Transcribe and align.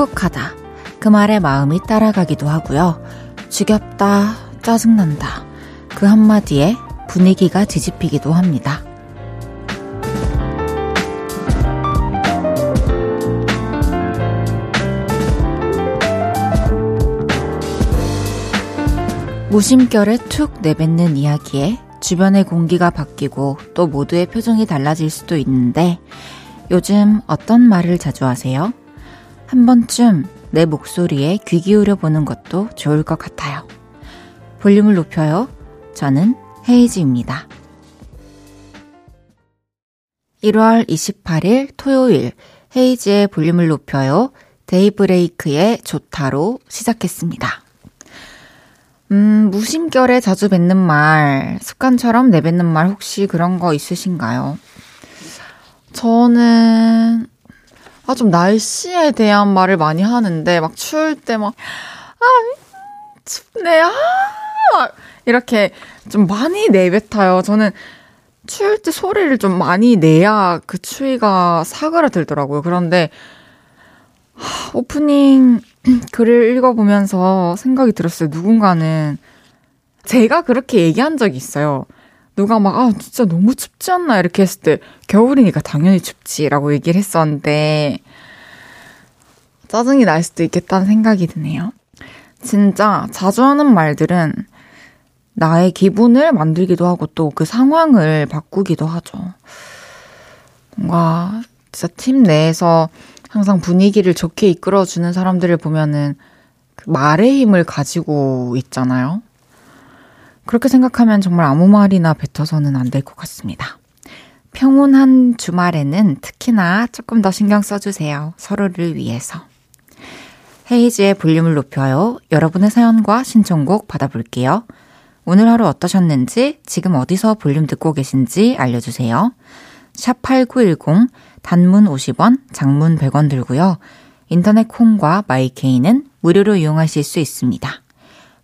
행복하다. 0.00 0.54
그 0.98 1.08
말에 1.08 1.40
마음이 1.40 1.80
따라가기도 1.86 2.48
하고요. 2.48 3.02
지겹다, 3.50 4.34
짜증난다. 4.62 5.44
그 5.88 6.06
한마디에 6.06 6.74
분위기가 7.08 7.66
뒤집히기도 7.66 8.32
합니다. 8.32 8.82
무심결에 19.50 20.16
툭 20.28 20.62
내뱉는 20.62 21.16
이야기에 21.18 21.78
주변의 22.00 22.44
공기가 22.44 22.88
바뀌고 22.88 23.58
또 23.74 23.86
모두의 23.86 24.26
표정이 24.26 24.64
달라질 24.64 25.10
수도 25.10 25.36
있는데 25.36 25.98
요즘 26.70 27.20
어떤 27.26 27.60
말을 27.62 27.98
자주 27.98 28.24
하세요? 28.24 28.72
한 29.50 29.66
번쯤 29.66 30.26
내 30.52 30.64
목소리에 30.64 31.40
귀 31.44 31.60
기울여 31.60 31.96
보는 31.96 32.24
것도 32.24 32.68
좋을 32.76 33.02
것 33.02 33.18
같아요. 33.18 33.66
볼륨을 34.60 34.94
높여요. 34.94 35.48
저는 35.92 36.36
헤이즈입니다. 36.68 37.48
1월 40.44 40.88
28일 40.88 41.72
토요일 41.76 42.30
헤이즈의 42.76 43.26
볼륨을 43.26 43.66
높여요. 43.66 44.30
데이브레이크의 44.66 45.78
좋다로 45.82 46.60
시작했습니다. 46.68 47.48
음, 49.10 49.48
무심결에 49.50 50.20
자주 50.20 50.48
뱉는 50.48 50.76
말, 50.76 51.58
습관처럼 51.60 52.30
내뱉는 52.30 52.66
말 52.66 52.88
혹시 52.88 53.26
그런 53.26 53.58
거 53.58 53.74
있으신가요? 53.74 54.60
저는, 55.92 57.26
아, 58.10 58.14
좀 58.16 58.28
날씨에 58.30 59.12
대한 59.12 59.54
말을 59.54 59.76
많이 59.76 60.02
하는데, 60.02 60.58
막 60.58 60.74
추울 60.74 61.14
때 61.14 61.36
막, 61.36 61.54
아, 61.54 62.24
춥네, 63.24 63.82
아, 63.82 63.90
이렇게 65.26 65.70
좀 66.08 66.26
많이 66.26 66.68
내뱉어요. 66.70 67.42
저는 67.42 67.70
추울 68.48 68.78
때 68.82 68.90
소리를 68.90 69.38
좀 69.38 69.56
많이 69.56 69.94
내야 69.94 70.60
그 70.66 70.78
추위가 70.78 71.62
사그라들더라고요. 71.64 72.62
그런데, 72.62 73.10
하, 74.34 74.70
오프닝 74.74 75.60
글을 76.10 76.56
읽어보면서 76.56 77.54
생각이 77.54 77.92
들었어요. 77.92 78.28
누군가는 78.32 79.18
제가 80.04 80.42
그렇게 80.42 80.78
얘기한 80.78 81.16
적이 81.16 81.36
있어요. 81.36 81.86
누가 82.36 82.58
막, 82.58 82.76
아, 82.76 82.92
진짜 82.98 83.24
너무 83.24 83.54
춥지 83.54 83.90
않나? 83.90 84.18
이렇게 84.18 84.42
했을 84.42 84.60
때, 84.60 84.78
겨울이니까 85.08 85.60
당연히 85.60 86.00
춥지라고 86.00 86.72
얘기를 86.72 86.98
했었는데, 86.98 87.98
짜증이 89.68 90.04
날 90.04 90.22
수도 90.22 90.42
있겠다는 90.42 90.86
생각이 90.86 91.26
드네요. 91.26 91.72
진짜 92.42 93.06
자주 93.12 93.42
하는 93.44 93.72
말들은 93.72 94.32
나의 95.34 95.72
기분을 95.72 96.32
만들기도 96.32 96.86
하고 96.86 97.06
또 97.06 97.30
그 97.30 97.44
상황을 97.44 98.26
바꾸기도 98.26 98.86
하죠. 98.86 99.18
뭔가 100.76 101.42
진짜 101.72 101.92
팀 101.96 102.22
내에서 102.22 102.88
항상 103.28 103.60
분위기를 103.60 104.12
좋게 104.14 104.48
이끌어주는 104.48 105.12
사람들을 105.12 105.56
보면은 105.58 106.16
그 106.74 106.90
말의 106.90 107.40
힘을 107.40 107.62
가지고 107.64 108.54
있잖아요. 108.56 109.22
그렇게 110.46 110.68
생각하면 110.68 111.20
정말 111.20 111.46
아무 111.46 111.68
말이나 111.68 112.14
뱉어서는 112.14 112.76
안 112.76 112.90
될 112.90 113.02
것 113.02 113.16
같습니다. 113.16 113.78
평온한 114.52 115.36
주말에는 115.36 116.16
특히나 116.20 116.88
조금 116.88 117.22
더 117.22 117.30
신경 117.30 117.62
써주세요. 117.62 118.34
서로를 118.36 118.96
위해서. 118.96 119.40
헤이즈의 120.70 121.14
볼륨을 121.14 121.54
높여요. 121.54 122.18
여러분의 122.32 122.70
사연과 122.70 123.22
신청곡 123.22 123.86
받아볼게요. 123.88 124.64
오늘 125.24 125.48
하루 125.48 125.66
어떠셨는지, 125.66 126.60
지금 126.66 126.94
어디서 126.94 127.34
볼륨 127.34 127.66
듣고 127.66 127.92
계신지 127.92 128.56
알려주세요. 128.58 129.32
샵 129.94 130.22
8910, 130.22 131.08
단문 131.42 131.84
50원, 131.86 132.38
장문 132.52 132.96
100원 132.98 133.28
들고요. 133.28 133.78
인터넷 134.28 134.66
콩과 134.68 135.24
마이케이는 135.26 136.06
무료로 136.20 136.56
이용하실 136.56 137.02
수 137.04 137.18
있습니다. 137.18 137.68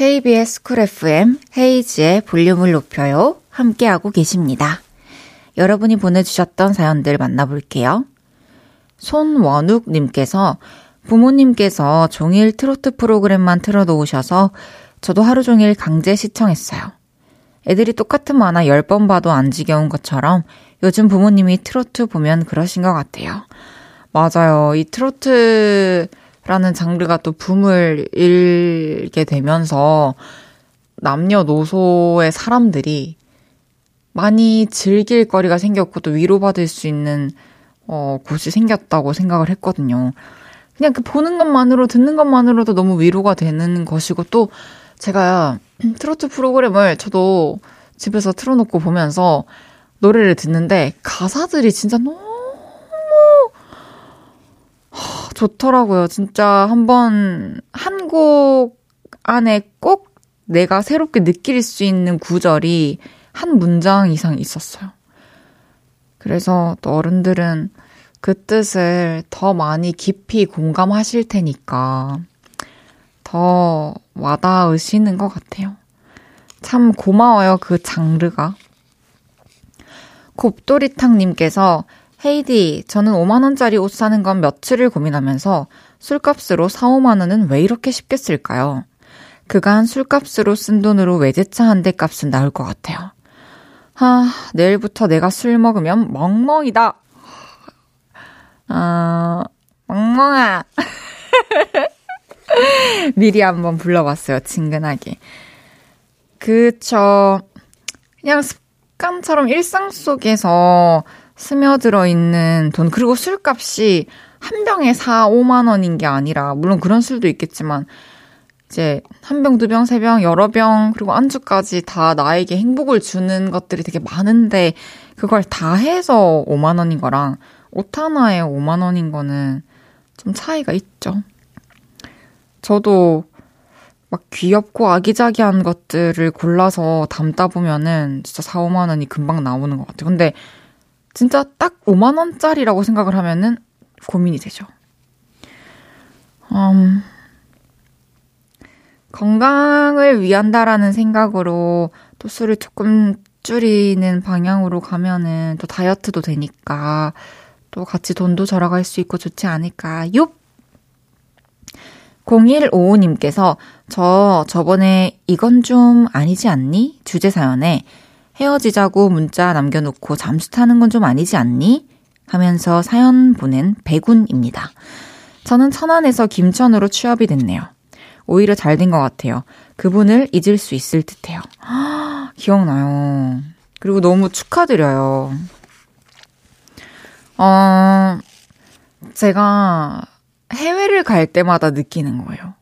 KBS 0.00 0.62
쿨 0.62 0.78
FM 0.78 1.38
헤이즈의 1.58 2.22
볼륨을 2.22 2.72
높여요. 2.72 3.36
함께하고 3.50 4.08
계십니다. 4.08 4.80
여러분이 5.58 5.96
보내주셨던 5.96 6.72
사연들 6.72 7.18
만나볼게요. 7.18 8.06
손원욱님께서 8.96 10.56
부모님께서 11.06 12.06
종일 12.06 12.56
트로트 12.56 12.96
프로그램만 12.96 13.60
틀어놓으셔서 13.60 14.52
저도 15.02 15.20
하루 15.20 15.42
종일 15.42 15.74
강제 15.74 16.16
시청했어요. 16.16 16.80
애들이 17.68 17.92
똑같은 17.92 18.38
만화 18.38 18.64
10번 18.64 19.06
봐도 19.06 19.30
안 19.30 19.50
지겨운 19.50 19.90
것처럼 19.90 20.44
요즘 20.82 21.08
부모님이 21.08 21.58
트로트 21.62 22.06
보면 22.06 22.46
그러신 22.46 22.80
것 22.80 22.94
같아요. 22.94 23.42
맞아요. 24.12 24.74
이 24.74 24.84
트로트 24.84 26.08
라는 26.46 26.74
장르가 26.74 27.18
또 27.18 27.32
붐을 27.32 28.08
일게 28.12 29.24
되면서 29.24 30.14
남녀노소의 30.96 32.32
사람들이 32.32 33.16
많이 34.12 34.66
즐길 34.66 35.26
거리가 35.26 35.58
생겼고 35.58 36.00
또 36.00 36.10
위로받을 36.10 36.66
수 36.66 36.86
있는 36.86 37.30
어, 37.86 38.18
곳이 38.24 38.50
생겼다고 38.50 39.12
생각을 39.12 39.48
했거든요. 39.50 40.12
그냥 40.76 40.92
그 40.92 41.02
보는 41.02 41.38
것만으로 41.38 41.86
듣는 41.86 42.16
것만으로도 42.16 42.74
너무 42.74 43.00
위로가 43.00 43.34
되는 43.34 43.84
것이고 43.84 44.24
또 44.30 44.48
제가 44.98 45.58
트로트 45.98 46.28
프로그램을 46.28 46.96
저도 46.96 47.58
집에서 47.96 48.32
틀어놓고 48.32 48.78
보면서 48.78 49.44
노래를 49.98 50.34
듣는데 50.34 50.94
가사들이 51.02 51.70
진짜 51.72 51.98
너무 51.98 52.29
좋더라고요. 55.34 56.06
진짜 56.08 56.46
한번 56.46 57.60
한 57.72 58.08
곡 58.08 58.80
안에 59.22 59.70
꼭 59.80 60.14
내가 60.44 60.82
새롭게 60.82 61.22
느낄 61.22 61.62
수 61.62 61.84
있는 61.84 62.18
구절이 62.18 62.98
한 63.32 63.58
문장 63.58 64.10
이상 64.10 64.38
있었어요. 64.38 64.90
그래서 66.18 66.76
또 66.80 66.94
어른들은 66.94 67.70
그 68.20 68.44
뜻을 68.44 69.22
더 69.30 69.54
많이 69.54 69.92
깊이 69.92 70.44
공감하실 70.44 71.28
테니까 71.28 72.18
더 73.24 73.94
와닿으시는 74.14 75.16
것 75.16 75.28
같아요. 75.28 75.76
참 76.60 76.92
고마워요, 76.92 77.58
그 77.60 77.80
장르가. 77.82 78.54
곱돌이탕님께서 80.36 81.84
헤이디, 82.24 82.84
저는 82.86 83.12
5만원짜리 83.12 83.80
옷 83.82 83.90
사는 83.92 84.22
건 84.22 84.40
며칠을 84.40 84.90
고민하면서 84.90 85.66
술값으로 85.98 86.68
4, 86.68 86.88
5만원은 86.88 87.50
왜 87.50 87.62
이렇게 87.62 87.90
쉽게 87.90 88.16
쓸까요? 88.16 88.84
그간 89.46 89.86
술값으로 89.86 90.54
쓴 90.54 90.82
돈으로 90.82 91.16
외제차 91.16 91.64
한 91.64 91.82
대 91.82 91.92
값은 91.92 92.30
나올 92.30 92.50
것 92.50 92.64
같아요. 92.64 93.12
아, 93.94 94.32
내일부터 94.54 95.06
내가 95.06 95.30
술 95.30 95.58
먹으면 95.58 96.12
멍멍이다. 96.12 96.94
아, 98.68 99.42
멍멍아. 99.86 100.64
미리 103.16 103.40
한번 103.40 103.78
불러봤어요, 103.78 104.40
친근하게. 104.40 105.16
그쵸. 106.38 107.40
그냥 108.20 108.42
습관처럼 108.42 109.48
일상 109.48 109.90
속에서 109.90 111.04
스며들어 111.40 112.06
있는 112.06 112.70
돈, 112.74 112.90
그리고 112.90 113.14
술값이 113.14 114.06
한 114.40 114.64
병에 114.64 114.92
4, 114.92 115.28
5만 115.30 115.68
원인 115.68 115.96
게 115.96 116.04
아니라, 116.06 116.54
물론 116.54 116.80
그런 116.80 117.00
술도 117.00 117.28
있겠지만, 117.28 117.86
이제 118.66 119.00
한 119.22 119.42
병, 119.42 119.56
두 119.56 119.66
병, 119.66 119.86
세 119.86 120.00
병, 120.00 120.22
여러 120.22 120.48
병, 120.48 120.92
그리고 120.94 121.14
안주까지 121.14 121.82
다 121.86 122.12
나에게 122.14 122.58
행복을 122.58 123.00
주는 123.00 123.50
것들이 123.50 123.82
되게 123.82 123.98
많은데 123.98 124.74
그걸 125.16 125.42
다 125.42 125.74
해서 125.74 126.44
5만 126.46 126.78
원인 126.78 127.00
거랑 127.00 127.36
옷 127.72 127.98
하나에 127.98 128.40
5만 128.42 128.82
원인 128.82 129.10
거는 129.10 129.62
좀 130.18 130.34
차이가 130.34 130.72
있죠. 130.72 131.22
저도 132.62 133.24
막 134.08 134.22
귀엽고 134.30 134.88
아기자기한 134.88 135.64
것들을 135.64 136.30
골라서 136.30 137.08
담다 137.10 137.48
보면은 137.48 138.22
진짜 138.22 138.42
4, 138.42 138.60
5만 138.60 138.88
원이 138.88 139.06
금방 139.06 139.42
나오는 139.42 139.76
것 139.78 139.86
같아요. 139.88 140.08
근데 140.08 140.32
진짜 141.14 141.44
딱 141.58 141.80
5만 141.84 142.18
원짜리라고 142.18 142.82
생각을 142.82 143.16
하면은 143.16 143.58
고민이 144.06 144.38
되죠. 144.38 144.66
음, 146.52 147.02
건강을 149.12 150.20
위한다라는 150.22 150.92
생각으로 150.92 151.90
또 152.18 152.28
술을 152.28 152.56
조금 152.56 153.16
줄이는 153.42 154.20
방향으로 154.20 154.80
가면은 154.80 155.56
또 155.58 155.66
다이어트도 155.66 156.20
되니까 156.20 157.12
또 157.70 157.84
같이 157.84 158.14
돈도 158.14 158.46
절약할 158.46 158.84
수 158.84 159.00
있고 159.00 159.16
좋지 159.16 159.46
않을까요? 159.46 160.32
0155님께서 162.26 163.56
저 163.88 164.44
저번에 164.46 165.18
이건 165.26 165.62
좀 165.62 166.06
아니지 166.12 166.48
않니? 166.48 167.00
주제 167.04 167.30
사연에 167.30 167.82
헤어지자고 168.40 169.08
문자 169.10 169.52
남겨놓고 169.52 170.16
잠수 170.16 170.50
타는 170.50 170.80
건 170.80 170.90
좀 170.90 171.04
아니지 171.04 171.36
않니? 171.36 171.86
하면서 172.26 172.80
사연 172.82 173.34
보낸 173.34 173.74
백운입니다. 173.84 174.70
저는 175.44 175.70
천안에서 175.70 176.26
김천으로 176.26 176.88
취업이 176.88 177.26
됐네요. 177.26 177.62
오히려 178.26 178.54
잘 178.54 178.76
된 178.76 178.90
것 178.90 178.98
같아요. 178.98 179.44
그분을 179.76 180.28
잊을 180.32 180.56
수 180.58 180.74
있을 180.74 181.02
듯해요. 181.02 181.40
기억나요. 182.36 183.40
그리고 183.80 184.00
너무 184.00 184.28
축하드려요. 184.30 185.32
어, 187.36 188.18
제가 189.14 190.02
해외를 190.52 191.02
갈 191.04 191.26
때마다 191.26 191.70
느끼는 191.70 192.24
거예요. 192.24 192.54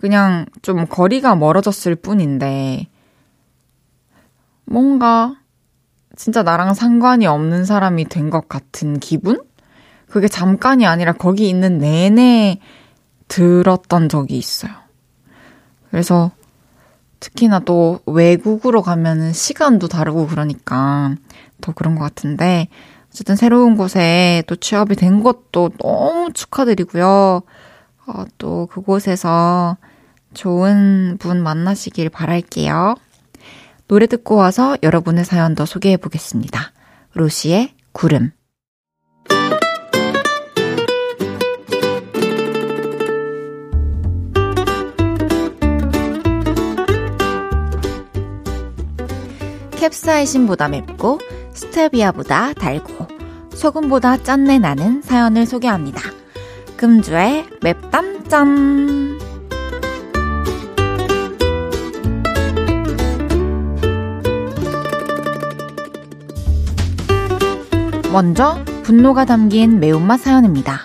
그냥 0.00 0.46
좀 0.62 0.86
거리가 0.86 1.34
멀어졌을 1.36 1.94
뿐인데, 1.96 2.88
뭔가 4.64 5.36
진짜 6.16 6.42
나랑 6.42 6.74
상관이 6.74 7.26
없는 7.26 7.64
사람이 7.64 8.06
된 8.06 8.30
것 8.30 8.48
같은 8.48 8.98
기분? 9.00 9.42
그게 10.08 10.28
잠깐이 10.28 10.86
아니라 10.86 11.12
거기 11.12 11.48
있는 11.48 11.78
내내 11.78 12.60
들었던 13.28 14.08
적이 14.08 14.38
있어요. 14.38 14.72
그래서 15.90 16.30
특히나 17.20 17.60
또 17.60 18.00
외국으로 18.06 18.82
가면은 18.82 19.32
시간도 19.32 19.88
다르고 19.88 20.26
그러니까 20.26 21.14
더 21.60 21.72
그런 21.72 21.94
것 21.94 22.02
같은데 22.02 22.68
어쨌든 23.08 23.34
새로운 23.36 23.76
곳에 23.76 24.42
또 24.46 24.56
취업이 24.56 24.94
된 24.96 25.22
것도 25.22 25.70
너무 25.78 26.32
축하드리고요. 26.32 27.42
어, 28.06 28.24
또 28.38 28.66
그곳에서 28.66 29.76
좋은 30.34 31.16
분 31.18 31.42
만나시길 31.42 32.10
바랄게요. 32.10 32.96
노래 33.86 34.06
듣고 34.06 34.36
와서 34.36 34.76
여러분의 34.82 35.24
사연 35.24 35.54
더 35.54 35.66
소개해 35.66 35.96
보겠습니다. 35.98 36.72
로시의 37.12 37.74
구름. 37.92 38.32
캡사이신보다 49.76 50.68
맵고 50.68 51.20
스테비아보다 51.52 52.54
달고 52.54 53.06
소금보다 53.54 54.22
짠내 54.22 54.58
나는 54.58 55.02
사연을 55.02 55.44
소개합니다. 55.46 56.00
금주의 56.76 57.44
맵담짠 57.62 59.13
먼저 68.14 68.64
분노가 68.84 69.24
담긴 69.24 69.80
매운맛 69.80 70.20
사연입니다. 70.20 70.82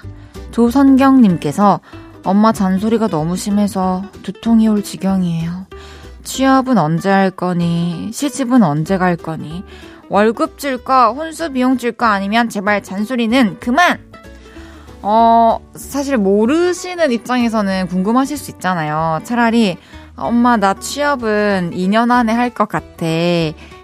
조선경님께서 0.50 1.80
엄마 2.24 2.52
잔소리가 2.52 3.08
너무 3.08 3.38
심해서 3.38 4.02
두통이 4.24 4.68
올 4.68 4.81
지경이에요. 4.84 5.68
취업은 6.24 6.80
언제 6.80 7.12
할 7.12 7.30
거니? 7.30 8.10
시집은 8.12 8.64
언제 8.64 8.98
갈 8.98 9.16
거니? 9.16 9.64
월급 10.10 10.58
줄까? 10.58 11.12
혼수 11.12 11.52
비용 11.52 11.78
줄까? 11.78 12.14
아니면 12.14 12.50
제발 12.50 12.81
잔소리는 12.81 13.58
그만! 13.60 14.00
어, 15.04 15.60
사실 15.76 16.18
모르시는 16.18 17.12
입장에서는 17.12 17.90
궁금하실 17.90 18.38
수 18.38 18.50
있잖아요. 18.50 19.20
차라리, 19.24 19.78
엄마, 20.16 20.58
나 20.58 20.74
취업은 20.74 21.74
2년 21.76 22.10
안에 22.10 22.34
할 22.34 22.50
것 22.50 22.68
같아. 22.68 23.06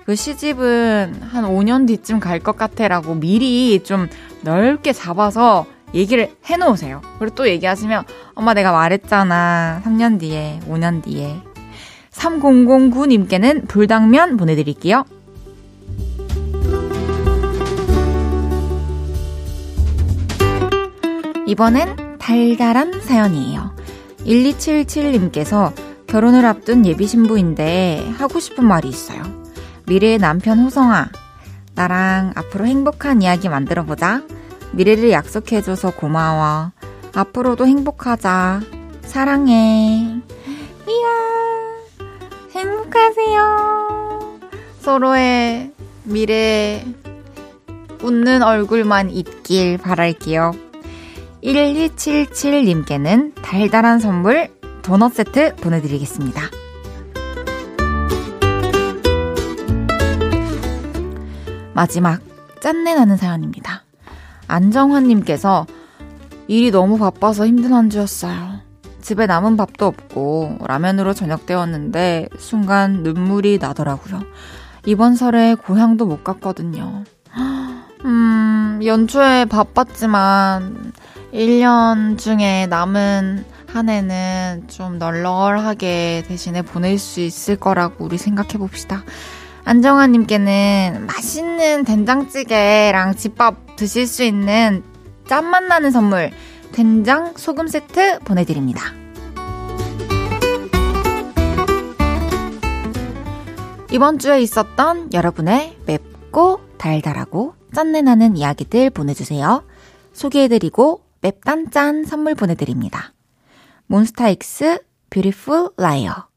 그 0.05 0.15
시집은 0.15 1.15
한 1.31 1.45
5년 1.45 1.87
뒤쯤 1.87 2.19
갈 2.19 2.39
것 2.39 2.55
같아. 2.57 2.87
라고 2.87 3.15
미리 3.15 3.81
좀 3.83 4.07
넓게 4.41 4.93
잡아서 4.93 5.65
얘기를 5.95 6.35
해놓으세요. 6.45 7.01
그리고 7.17 7.35
또 7.35 7.47
얘기하시면, 7.49 8.03
엄마, 8.35 8.53
내가 8.53 8.71
말했잖아. 8.71 9.81
3년 9.83 10.19
뒤에, 10.19 10.59
5년 10.69 11.03
뒤에. 11.03 11.35
3009님께는 12.11 13.67
불당면 13.67 14.37
보내드릴게요. 14.37 15.05
이번엔 21.47 22.17
달달한 22.19 23.01
사연이에요. 23.01 23.75
1277님께서 24.25 25.73
결혼을 26.07 26.45
앞둔 26.45 26.85
예비 26.85 27.07
신부인데 27.07 28.13
하고 28.17 28.39
싶은 28.39 28.65
말이 28.65 28.87
있어요. 28.87 29.44
미래의 29.87 30.17
남편 30.17 30.59
호성아, 30.59 31.09
나랑 31.75 32.33
앞으로 32.35 32.65
행복한 32.65 33.21
이야기 33.21 33.49
만들어 33.49 33.83
보자. 33.83 34.23
미래를 34.71 35.11
약속해줘서 35.11 35.91
고마워. 35.91 36.71
앞으로도 37.13 37.67
행복하자. 37.67 38.61
사랑해. 39.03 40.21
이야, 40.87 41.07
행복하세요. 42.53 44.39
서로의 44.79 45.71
미래 46.03 46.85
웃는 48.03 48.43
얼굴만 48.43 49.09
있길 49.09 49.77
바랄게요. 49.77 50.53
1277님께는 51.43 53.33
달달한 53.41 53.99
선물 53.99 54.49
도넛 54.81 55.13
세트 55.13 55.55
보내드리겠습니다. 55.55 56.41
마지막 61.75 62.21
짠내 62.61 62.95
나는 62.95 63.17
사연입니다. 63.17 63.83
안정환님께서 64.47 65.67
일이 66.47 66.71
너무 66.71 66.97
바빠서 66.97 67.45
힘든 67.45 67.73
한 67.73 67.89
주였어요. 67.89 68.61
집에 69.01 69.25
남은 69.25 69.57
밥도 69.57 69.85
없고 69.85 70.59
라면으로 70.65 71.13
저녁 71.13 71.45
때웠는데 71.45 72.29
순간 72.39 73.03
눈물이 73.03 73.57
나더라고요. 73.59 74.23
이번 74.85 75.15
설에 75.15 75.55
고향도 75.55 76.05
못 76.05 76.23
갔거든요. 76.23 77.03
음, 78.05 78.79
연초에 78.83 79.43
바빴지만 79.43 80.93
1년 81.33 82.17
중에 82.17 82.67
남은 82.67 83.43
한 83.67 83.89
해는 83.89 84.63
좀 84.69 84.97
널널하게 84.97 86.23
대신에 86.25 86.61
보낼 86.61 86.97
수 86.97 87.19
있을 87.19 87.57
거라고 87.57 88.05
우리 88.05 88.17
생각해 88.17 88.53
봅시다. 88.57 89.03
안정환님께는 89.65 91.07
맛있는 91.07 91.83
된장찌개랑 91.85 93.15
집밥 93.15 93.75
드실 93.75 94.05
수 94.05 94.23
있는 94.23 94.83
짠맛 95.27 95.63
나는 95.63 95.89
선물, 95.89 96.29
된장 96.71 97.33
소금 97.35 97.67
세트 97.67 98.19
보내드립니다. 98.19 98.93
이번 103.91 104.19
주에 104.19 104.39
있었던 104.41 105.13
여러분의 105.13 105.77
맵고 105.85 106.61
달달하고 106.77 107.55
짠내 107.73 108.01
나는 108.01 108.37
이야기들 108.37 108.91
보내주세요. 108.91 109.63
소개해드리고 110.13 111.01
맵단짠 111.21 112.05
선물 112.05 112.35
보내드립니다. 112.35 113.13
몬스타엑스 113.87 114.79
Beautiful 115.09 115.71
Liar 115.77 116.27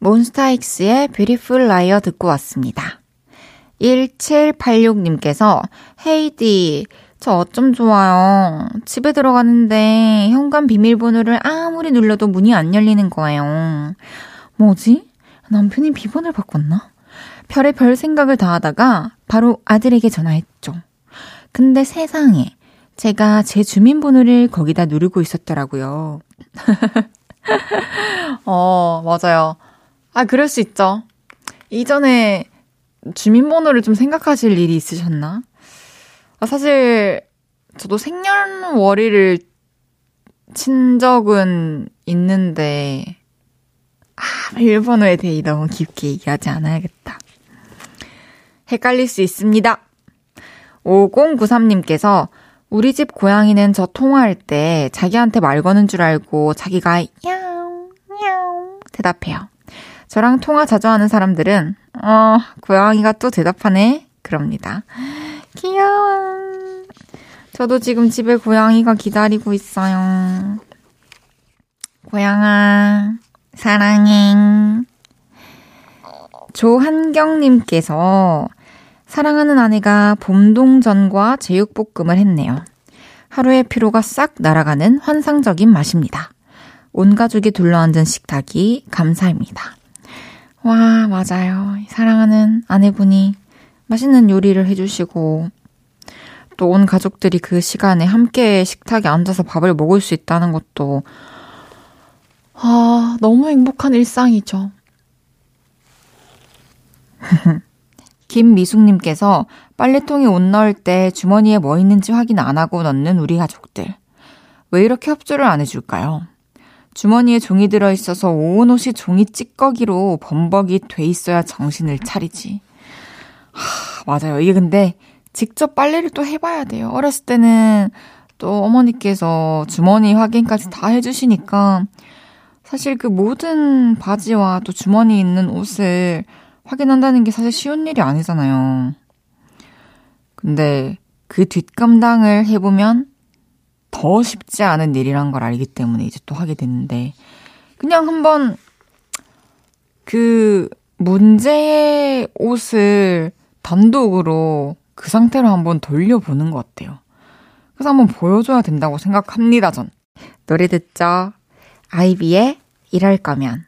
몬스타엑스의 0.00 1.08
Beautiful 1.08 1.66
Liar 1.66 2.00
듣고 2.00 2.28
왔습니다. 2.28 3.00
1786님께서 3.80 5.62
헤이디 6.06 6.86
저 7.20 7.36
어쩜 7.36 7.72
좋아요. 7.72 8.68
집에 8.84 9.12
들어가는데 9.12 10.28
현관 10.30 10.66
비밀번호를 10.66 11.44
아무리 11.44 11.90
눌러도 11.90 12.28
문이 12.28 12.54
안 12.54 12.74
열리는 12.74 13.10
거예요. 13.10 13.94
뭐지? 14.56 15.08
남편이 15.48 15.92
비번을 15.92 16.32
바꿨나? 16.32 16.90
별의 17.48 17.72
별 17.72 17.96
생각을 17.96 18.36
다 18.36 18.52
하다가 18.52 19.16
바로 19.26 19.58
아들에게 19.64 20.08
전화했죠. 20.08 20.74
근데 21.50 21.82
세상에 21.82 22.54
제가 22.96 23.42
제 23.42 23.62
주민번호를 23.62 24.48
거기다 24.48 24.84
누르고 24.86 25.20
있었더라고요. 25.20 26.20
어, 28.44 29.02
맞아요. 29.04 29.56
아, 30.12 30.24
그럴 30.24 30.48
수 30.48 30.60
있죠. 30.60 31.02
이전에 31.70 32.44
주민번호를 33.14 33.82
좀 33.82 33.94
생각하실 33.94 34.58
일이 34.58 34.76
있으셨나? 34.76 35.42
아, 36.40 36.46
사실, 36.46 37.22
저도 37.76 37.98
생년월일을 37.98 39.38
친 40.54 40.98
적은 40.98 41.88
있는데, 42.06 43.16
아, 44.16 44.58
일본어에 44.58 45.16
대해 45.16 45.42
너무 45.42 45.66
깊게 45.68 46.08
얘기하지 46.08 46.48
않아야겠다. 46.48 47.18
헷갈릴 48.70 49.08
수 49.08 49.22
있습니다. 49.22 49.80
5093님께서 50.84 52.28
우리 52.70 52.92
집 52.92 53.12
고양이는 53.14 53.72
저 53.72 53.86
통화할 53.86 54.34
때 54.34 54.90
자기한테 54.92 55.40
말 55.40 55.62
거는 55.62 55.88
줄 55.88 56.02
알고 56.02 56.54
자기가 56.54 57.02
야옹 57.24 57.90
야옹 58.24 58.80
대답해요. 58.92 59.48
저랑 60.08 60.40
통화 60.40 60.64
자주 60.66 60.88
하는 60.88 61.06
사람들은 61.06 61.76
어 62.02 62.38
고양이가 62.62 63.12
또 63.12 63.30
대답하네 63.30 64.06
그럽니다. 64.22 64.82
귀여워. 65.56 66.38
저도 67.52 67.78
지금 67.78 68.08
집에 68.08 68.36
고양이가 68.36 68.94
기다리고 68.94 69.52
있어요. 69.52 70.58
고양아 72.10 73.14
사랑해. 73.54 74.34
조한경님께서 76.52 78.48
사랑하는 79.06 79.58
아내가 79.58 80.16
봄동전과 80.20 81.36
제육볶음을 81.36 82.16
했네요. 82.16 82.64
하루의 83.28 83.64
피로가 83.64 84.02
싹 84.02 84.34
날아가는 84.38 84.98
환상적인 85.00 85.70
맛입니다. 85.70 86.30
온 86.92 87.14
가족이 87.14 87.50
둘러앉은 87.50 88.04
식탁이 88.04 88.86
감사입니다. 88.90 89.77
와, 90.68 91.08
맞아요. 91.08 91.76
사랑하는 91.88 92.62
아내분이 92.68 93.34
맛있는 93.86 94.28
요리를 94.28 94.66
해주시고, 94.66 95.48
또 96.58 96.66
온 96.68 96.84
가족들이 96.86 97.38
그 97.38 97.60
시간에 97.60 98.04
함께 98.04 98.64
식탁에 98.64 99.08
앉아서 99.08 99.44
밥을 99.44 99.74
먹을 99.74 100.00
수 100.02 100.12
있다는 100.12 100.52
것도, 100.52 101.04
아, 102.52 103.16
너무 103.20 103.48
행복한 103.48 103.94
일상이죠. 103.94 104.70
김미숙님께서 108.28 109.46
빨래통에 109.78 110.26
옷 110.26 110.42
넣을 110.42 110.74
때 110.74 111.10
주머니에 111.12 111.58
뭐 111.58 111.78
있는지 111.78 112.12
확인 112.12 112.38
안 112.38 112.58
하고 112.58 112.82
넣는 112.82 113.18
우리 113.20 113.38
가족들. 113.38 113.94
왜 114.70 114.84
이렇게 114.84 115.10
협조를 115.10 115.46
안 115.46 115.60
해줄까요? 115.62 116.26
주머니에 116.98 117.38
종이 117.38 117.68
들어있어서 117.68 118.32
온 118.32 118.70
옷이 118.70 118.92
종이 118.92 119.24
찌꺼기로 119.24 120.18
범벅이 120.20 120.80
돼 120.88 121.04
있어야 121.04 121.42
정신을 121.44 122.00
차리지. 122.00 122.60
하, 123.52 124.02
맞아요. 124.04 124.40
이게 124.40 124.52
근데 124.52 124.94
직접 125.32 125.76
빨래를 125.76 126.10
또 126.10 126.26
해봐야 126.26 126.64
돼요. 126.64 126.90
어렸을 126.92 127.24
때는 127.24 127.90
또 128.38 128.64
어머니께서 128.64 129.64
주머니 129.68 130.12
확인까지 130.12 130.70
다 130.70 130.88
해주시니까 130.88 131.84
사실 132.64 132.98
그 132.98 133.06
모든 133.06 133.94
바지와 133.94 134.62
또 134.64 134.72
주머니 134.72 135.20
있는 135.20 135.50
옷을 135.50 136.24
확인한다는 136.64 137.22
게 137.22 137.30
사실 137.30 137.52
쉬운 137.52 137.86
일이 137.86 138.02
아니잖아요. 138.02 138.94
근데 140.34 140.96
그 141.28 141.44
뒷감당을 141.44 142.46
해보면 142.46 143.06
더 143.90 144.22
쉽지 144.22 144.62
않은 144.62 144.94
일이란 144.94 145.32
걸 145.32 145.42
알기 145.42 145.66
때문에 145.66 146.04
이제 146.04 146.18
또 146.26 146.34
하게 146.34 146.54
됐는데, 146.54 147.14
그냥 147.78 148.08
한번 148.08 148.56
그 150.04 150.68
문제의 150.96 152.28
옷을 152.34 153.32
단독으로 153.62 154.76
그 154.94 155.10
상태로 155.10 155.48
한번 155.48 155.78
돌려보는 155.80 156.50
것 156.50 156.74
같아요. 156.74 156.98
그래서 157.74 157.90
한번 157.90 158.08
보여줘야 158.08 158.62
된다고 158.62 158.98
생각합니다, 158.98 159.70
전. 159.70 159.90
노래 160.46 160.66
듣죠? 160.66 161.32
아이비의 161.90 162.58
이럴 162.90 163.18
거면. 163.18 163.67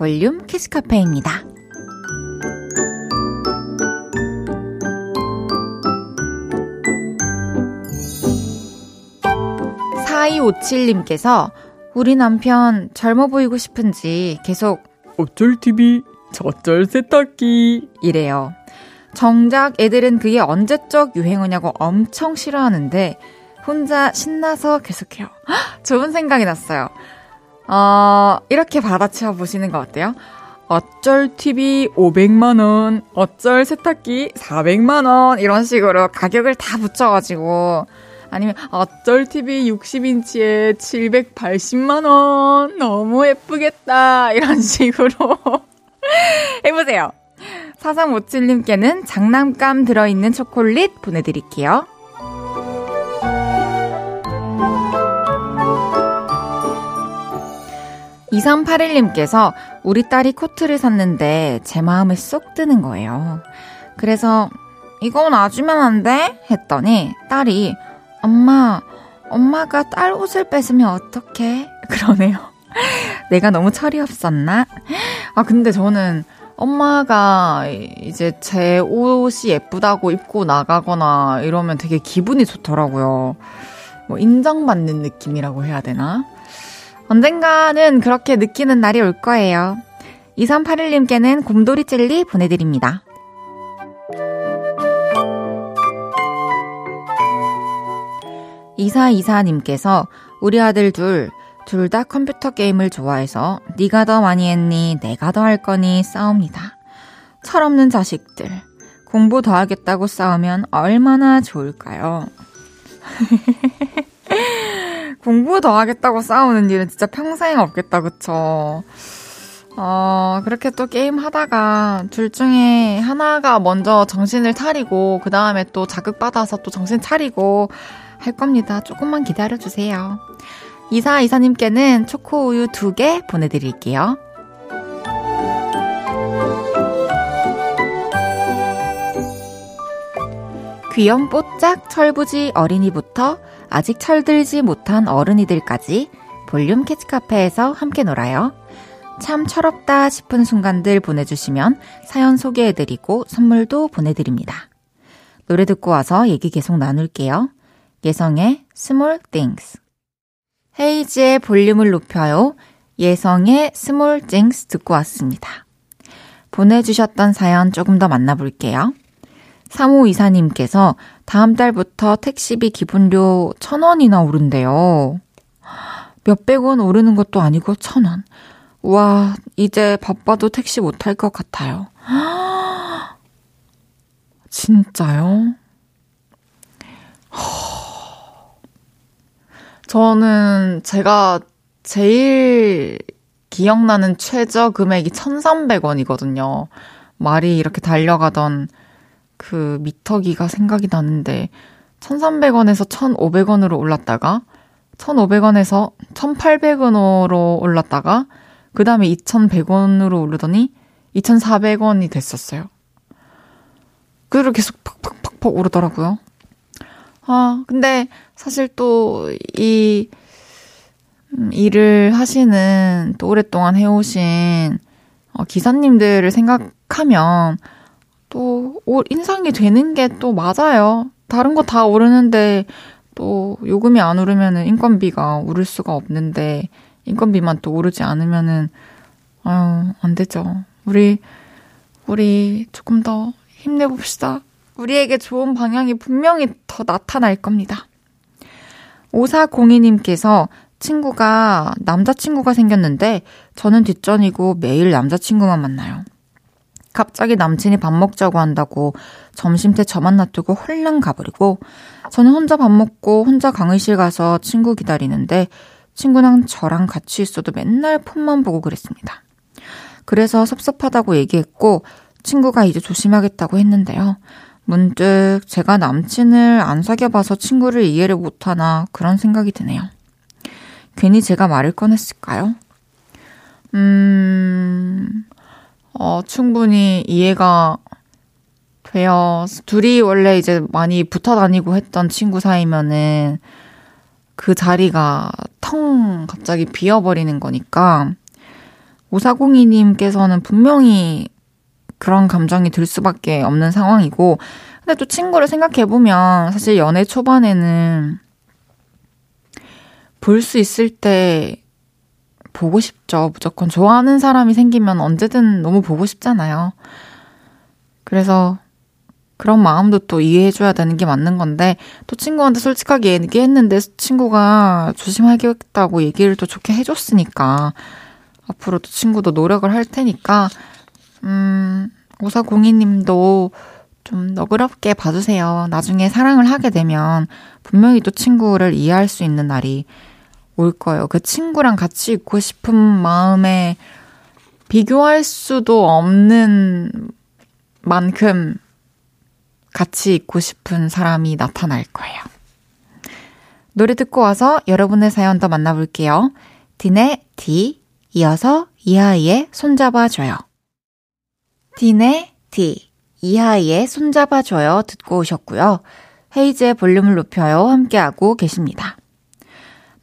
볼륨 0.00 0.46
키스카페입니다. 0.46 1.44
4257님께서 10.06 11.50
우리 11.92 12.16
남편 12.16 12.88
젊어 12.94 13.26
보이고 13.26 13.58
싶은지 13.58 14.38
계속 14.42 14.82
어쩔 15.18 15.60
TV, 15.60 16.00
저쩔 16.32 16.86
세탁기 16.86 17.90
이래요. 18.00 18.54
정작 19.12 19.78
애들은 19.78 20.18
그게 20.18 20.40
언제적 20.40 21.14
유행어냐고 21.14 21.74
엄청 21.78 22.36
싫어하는데 22.36 23.18
혼자 23.66 24.12
신나서 24.14 24.78
계속해요. 24.78 25.28
헉, 25.46 25.84
좋은 25.84 26.10
생각이 26.10 26.46
났어요. 26.46 26.88
어, 27.72 28.38
이렇게 28.48 28.80
받아쳐 28.80 29.32
보시는 29.32 29.70
거 29.70 29.78
어때요? 29.78 30.14
어쩔 30.66 31.36
TV 31.36 31.88
500만원, 31.96 33.02
어쩔 33.14 33.64
세탁기 33.64 34.32
400만원, 34.34 35.40
이런 35.40 35.64
식으로 35.64 36.08
가격을 36.08 36.56
다 36.56 36.78
붙여가지고, 36.78 37.86
아니면 38.30 38.54
어쩔 38.70 39.26
TV 39.26 39.70
60인치에 39.72 40.78
780만원, 40.78 42.76
너무 42.76 43.26
예쁘겠다, 43.26 44.32
이런 44.32 44.60
식으로 44.62 45.10
해보세요. 46.66 47.12
4357님께는 47.80 49.04
장난감 49.06 49.84
들어있는 49.84 50.32
초콜릿 50.32 51.00
보내드릴게요. 51.02 51.86
2381님께서 58.40 59.52
우리 59.82 60.08
딸이 60.08 60.32
코트를 60.32 60.78
샀는데 60.78 61.60
제 61.64 61.82
마음에 61.82 62.14
쏙 62.14 62.54
드는 62.54 62.82
거예요. 62.82 63.40
그래서 63.96 64.48
이건 65.02 65.32
놔주면 65.32 65.80
안 65.80 66.02
돼? 66.02 66.40
했더니 66.50 67.14
딸이 67.28 67.74
엄마, 68.22 68.80
엄마가 69.28 69.90
딸 69.90 70.12
옷을 70.12 70.48
뺏으면 70.50 70.88
어떡해? 70.88 71.68
그러네요. 71.88 72.38
내가 73.30 73.50
너무 73.50 73.70
철이 73.70 74.00
없었나? 74.00 74.66
아, 75.34 75.42
근데 75.42 75.72
저는 75.72 76.24
엄마가 76.56 77.64
이제 78.02 78.32
제 78.40 78.78
옷이 78.78 79.50
예쁘다고 79.50 80.10
입고 80.10 80.44
나가거나 80.44 81.40
이러면 81.42 81.78
되게 81.78 81.98
기분이 81.98 82.44
좋더라고요. 82.44 83.36
뭐 84.08 84.18
인정받는 84.18 85.02
느낌이라고 85.02 85.64
해야 85.64 85.80
되나? 85.80 86.24
언젠가는 87.10 88.00
그렇게 88.00 88.36
느끼는 88.36 88.80
날이 88.80 89.00
올 89.00 89.12
거예요. 89.20 89.76
2381님께는 90.38 91.44
곰돌이 91.44 91.82
젤리 91.84 92.24
보내드립니다. 92.24 93.02
이사이사님께서 98.76 100.06
우리 100.40 100.60
아들 100.60 100.92
둘, 100.92 101.30
둘 101.66 101.88
다 101.88 102.04
컴퓨터 102.04 102.50
게임을 102.50 102.90
좋아해서 102.90 103.60
네가 103.76 104.04
더 104.04 104.20
많이 104.20 104.48
했니, 104.50 104.96
내가 105.02 105.32
더 105.32 105.42
할 105.42 105.56
거니 105.60 106.02
싸웁니다. 106.02 106.78
철없는 107.42 107.90
자식들. 107.90 108.48
공부 109.06 109.42
더 109.42 109.54
하겠다고 109.56 110.06
싸우면 110.06 110.66
얼마나 110.70 111.40
좋을까요? 111.40 112.26
공부 115.22 115.60
더 115.60 115.76
하겠다고 115.78 116.22
싸우는 116.22 116.70
일은 116.70 116.88
진짜 116.88 117.06
평생 117.06 117.60
없겠다, 117.60 118.00
그쵸? 118.00 118.82
어, 119.76 120.40
그렇게 120.44 120.70
또 120.70 120.86
게임 120.86 121.18
하다가 121.18 122.04
둘 122.10 122.30
중에 122.30 122.98
하나가 122.98 123.58
먼저 123.60 124.04
정신을 124.06 124.54
차리고, 124.54 125.20
그 125.22 125.30
다음에 125.30 125.64
또 125.72 125.86
자극받아서 125.86 126.58
또 126.58 126.70
정신 126.70 127.00
차리고 127.00 127.70
할 128.18 128.32
겁니다. 128.34 128.80
조금만 128.80 129.24
기다려주세요. 129.24 130.18
이사 130.90 131.20
이사님께는 131.20 132.06
초코우유 132.06 132.68
두 132.72 132.94
개 132.94 133.20
보내드릴게요. 133.28 134.16
귀염뽀짝 140.94 141.88
철부지 141.88 142.52
어린이부터 142.54 143.38
아직 143.70 143.98
철들지 143.98 144.62
못한 144.62 145.08
어른이들까지 145.08 146.10
볼륨 146.48 146.84
캐치 146.84 147.06
카페에서 147.06 147.72
함께 147.72 148.02
놀아요. 148.02 148.52
참 149.20 149.46
철없다 149.46 150.08
싶은 150.08 150.44
순간들 150.44 151.00
보내주시면 151.00 151.78
사연 152.04 152.36
소개해드리고 152.36 153.24
선물도 153.28 153.88
보내드립니다. 153.88 154.68
노래 155.46 155.64
듣고 155.64 155.90
와서 155.90 156.28
얘기 156.28 156.50
계속 156.50 156.76
나눌게요. 156.78 157.50
예성의 158.04 158.64
Small 158.76 159.20
Things 159.30 159.78
헤이지의 160.78 161.38
볼륨을 161.40 161.90
높여요. 161.90 162.54
예성의 162.98 163.72
Small 163.74 164.22
Things 164.22 164.66
듣고 164.66 164.94
왔습니다. 164.94 165.66
보내주셨던 166.50 167.32
사연 167.32 167.72
조금 167.72 167.98
더 167.98 168.08
만나볼게요. 168.08 168.92
3호 169.68 170.08
이사님께서 170.08 170.96
다음 171.30 171.54
달부터 171.54 172.16
택시비 172.16 172.70
기본료 172.70 173.54
1000원이나 173.60 174.26
오른대요. 174.26 175.20
몇백 176.24 176.64
원 176.64 176.80
오르는 176.80 177.14
것도 177.14 177.40
아니고 177.40 177.74
1000원. 177.74 178.24
와, 178.82 179.36
이제 179.54 179.96
바빠도 179.98 180.48
택시 180.48 180.80
못 180.80 180.98
탈 180.98 181.14
것 181.14 181.32
같아요. 181.32 181.86
진짜요? 184.50 185.54
저는 189.86 190.80
제가 190.82 191.38
제일 191.84 192.98
기억나는 193.50 194.16
최저 194.16 194.70
금액이 194.70 195.10
1,300원이거든요. 195.10 196.66
말이 197.18 197.56
이렇게 197.56 197.80
달려가던 197.80 198.66
그 199.40 199.78
미터기가 199.80 200.48
생각이 200.48 200.88
나는데 200.90 201.48
1,300원에서 202.00 202.86
1,500원으로 202.86 203.78
올랐다가 203.78 204.42
1,500원에서 204.98 205.92
1,800원으로 206.12 207.58
올랐다가 207.62 208.26
그 208.74 208.84
다음에 208.84 209.08
2,100원으로 209.08 210.20
오르더니 210.20 210.74
2,400원이 211.16 212.10
됐었어요. 212.10 212.68
그대로 214.28 214.52
계속 214.52 214.76
팍팍팍팍 214.84 215.56
오르더라고요. 215.56 216.18
아, 217.22 217.64
근데 217.66 218.08
사실 218.36 218.68
또 218.68 219.30
이, 219.56 220.10
음, 221.32 221.50
일을 221.54 222.12
하시는 222.12 223.14
또 223.16 223.28
오랫동안 223.28 223.74
해오신 223.74 224.78
어, 225.32 225.44
기사님들을 225.44 226.30
생각하면 226.30 227.56
또 228.30 228.80
인상이 229.10 229.52
되는 229.52 229.92
게 229.94 230.08
또 230.18 230.32
맞아요. 230.32 231.10
다른 231.28 231.54
거 231.54 231.62
다 231.62 231.84
오르는데 231.84 232.64
또 233.14 233.58
요금이 233.66 234.00
안 234.00 234.18
오르면은 234.18 234.66
인건비가 234.66 235.38
오를 235.38 235.64
수가 235.64 235.94
없는데 235.94 236.68
인건비만 237.04 237.58
또 237.60 237.72
오르지 237.72 238.02
않으면은 238.02 238.70
아유 239.44 239.92
안 240.00 240.14
되죠. 240.14 240.64
우리 240.84 241.18
우리 242.06 242.66
조금 242.72 243.02
더 243.02 243.32
힘내봅시다. 243.48 244.40
우리에게 244.76 245.18
좋은 245.18 245.54
방향이 245.54 245.94
분명히 245.94 246.48
더 246.66 246.84
나타날 246.84 247.36
겁니다. 247.36 247.86
5402님께서 249.12 250.48
친구가 250.78 251.74
남자친구가 251.78 252.54
생겼는데 252.54 253.22
저는 253.54 253.84
뒷전이고 253.84 254.54
매일 254.60 254.90
남자친구만 254.90 255.60
만나요. 255.60 256.02
갑자기 256.92 257.36
남친이 257.36 257.76
밥 257.76 257.92
먹자고 257.92 258.38
한다고 258.38 258.94
점심 259.34 259.74
때 259.74 259.84
저만 259.84 260.16
놔두고 260.16 260.54
홀랑 260.54 261.00
가버리고 261.00 261.58
저는 262.10 262.32
혼자 262.32 262.56
밥 262.56 262.70
먹고 262.70 263.24
혼자 263.24 263.50
강의실 263.50 263.96
가서 263.96 264.38
친구 264.38 264.74
기다리는데 264.74 265.46
친구랑 265.94 266.46
저랑 266.46 266.86
같이 266.86 267.22
있어도 267.22 267.52
맨날 267.54 267.98
폰만 267.98 268.42
보고 268.42 268.60
그랬습니다. 268.60 269.22
그래서 270.04 270.44
섭섭하다고 270.44 271.16
얘기했고 271.16 271.84
친구가 272.22 272.64
이제 272.64 272.80
조심하겠다고 272.80 273.58
했는데요. 273.58 274.16
문득 274.64 275.40
제가 275.46 275.78
남친을 275.78 276.60
안 276.60 276.82
사귀어봐서 276.82 277.36
친구를 277.36 277.82
이해를 277.82 278.16
못하나 278.16 278.86
그런 278.92 279.16
생각이 279.16 279.52
드네요. 279.52 279.82
괜히 280.96 281.22
제가 281.22 281.48
말을 281.48 281.72
꺼냈을까요? 281.72 282.54
음, 283.74 285.24
어, 285.92 286.20
충분히 286.26 287.04
이해가 287.06 287.78
돼요. 288.82 289.44
둘이 289.66 290.00
원래 290.00 290.38
이제 290.38 290.62
많이 290.70 291.04
붙어 291.04 291.36
다니고 291.36 291.76
했던 291.76 292.08
친구 292.08 292.40
사이면은 292.40 293.38
그 294.34 294.54
자리가 294.54 295.30
텅 295.60 296.26
갑자기 296.26 296.64
비어버리는 296.64 297.38
거니까 297.40 298.14
오사공이님께서는 299.10 300.42
분명히 300.42 301.28
그런 301.98 302.26
감정이 302.26 302.70
들 302.70 302.86
수밖에 302.86 303.42
없는 303.42 303.70
상황이고 303.70 304.38
근데 304.84 304.94
또 304.96 305.04
친구를 305.04 305.46
생각해보면 305.46 306.52
사실 306.52 306.76
연애 306.78 307.04
초반에는 307.04 308.18
볼 310.20 310.42
수 310.42 310.58
있을 310.58 310.88
때 310.90 311.62
보고 312.52 312.80
싶죠. 312.80 313.30
무조건 313.32 313.68
좋아하는 313.68 314.18
사람이 314.18 314.54
생기면 314.54 315.00
언제든 315.00 315.62
너무 315.62 315.82
보고 315.82 316.06
싶잖아요. 316.06 316.72
그래서 318.04 318.58
그런 319.40 319.62
마음도 319.62 319.98
또 319.98 320.20
이해해줘야 320.20 320.74
되는 320.74 320.98
게 320.98 321.06
맞는 321.06 321.38
건데, 321.38 321.76
또 322.06 322.14
친구한테 322.14 322.60
솔직하게 322.60 323.14
얘기했는데, 323.14 323.80
친구가 323.80 324.92
조심하겠다고 324.96 326.02
얘기를 326.02 326.36
또 326.36 326.44
좋게 326.44 326.74
해줬으니까, 326.74 327.72
앞으로도 328.48 328.90
친구도 328.90 329.30
노력을 329.30 329.72
할 329.72 329.86
테니까, 329.86 330.50
음, 331.24 331.88
오사공이님도 332.20 333.50
좀 334.04 334.34
너그럽게 334.34 334.92
봐주세요. 334.92 335.68
나중에 335.70 336.10
사랑을 336.10 336.44
하게 336.44 336.68
되면, 336.68 337.26
분명히 337.62 338.00
또 338.00 338.10
친구를 338.10 338.74
이해할 338.74 339.08
수 339.08 339.24
있는 339.24 339.46
날이 339.46 339.86
올 340.60 340.72
거예요. 340.72 341.06
그 341.08 341.20
친구랑 341.20 341.76
같이 341.76 342.12
있고 342.12 342.38
싶은 342.40 342.74
마음에 342.74 343.76
비교할 344.68 345.24
수도 345.24 345.88
없는 345.88 347.10
만큼 347.82 348.56
같이 349.72 350.14
있고 350.14 350.40
싶은 350.40 350.88
사람이 350.88 351.36
나타날 351.36 351.84
거예요. 351.92 352.20
노래 353.72 353.94
듣고 353.94 354.20
와서 354.20 354.60
여러분의 354.68 355.10
사연 355.10 355.38
더 355.38 355.48
만나볼게요. 355.48 356.32
딘의 356.78 357.24
디, 357.36 357.80
이어서 358.12 358.66
이하이의 358.84 359.48
손잡아줘요. 359.52 360.36
딘의 361.76 362.32
디, 362.50 362.90
이하이의 363.22 363.86
손잡아줘요 363.86 364.82
듣고 364.86 365.18
오셨고요. 365.18 365.80
헤이즈의 366.36 366.74
볼륨을 366.74 367.14
높여요 367.14 367.66
함께하고 367.66 368.34
계십니다. 368.34 368.96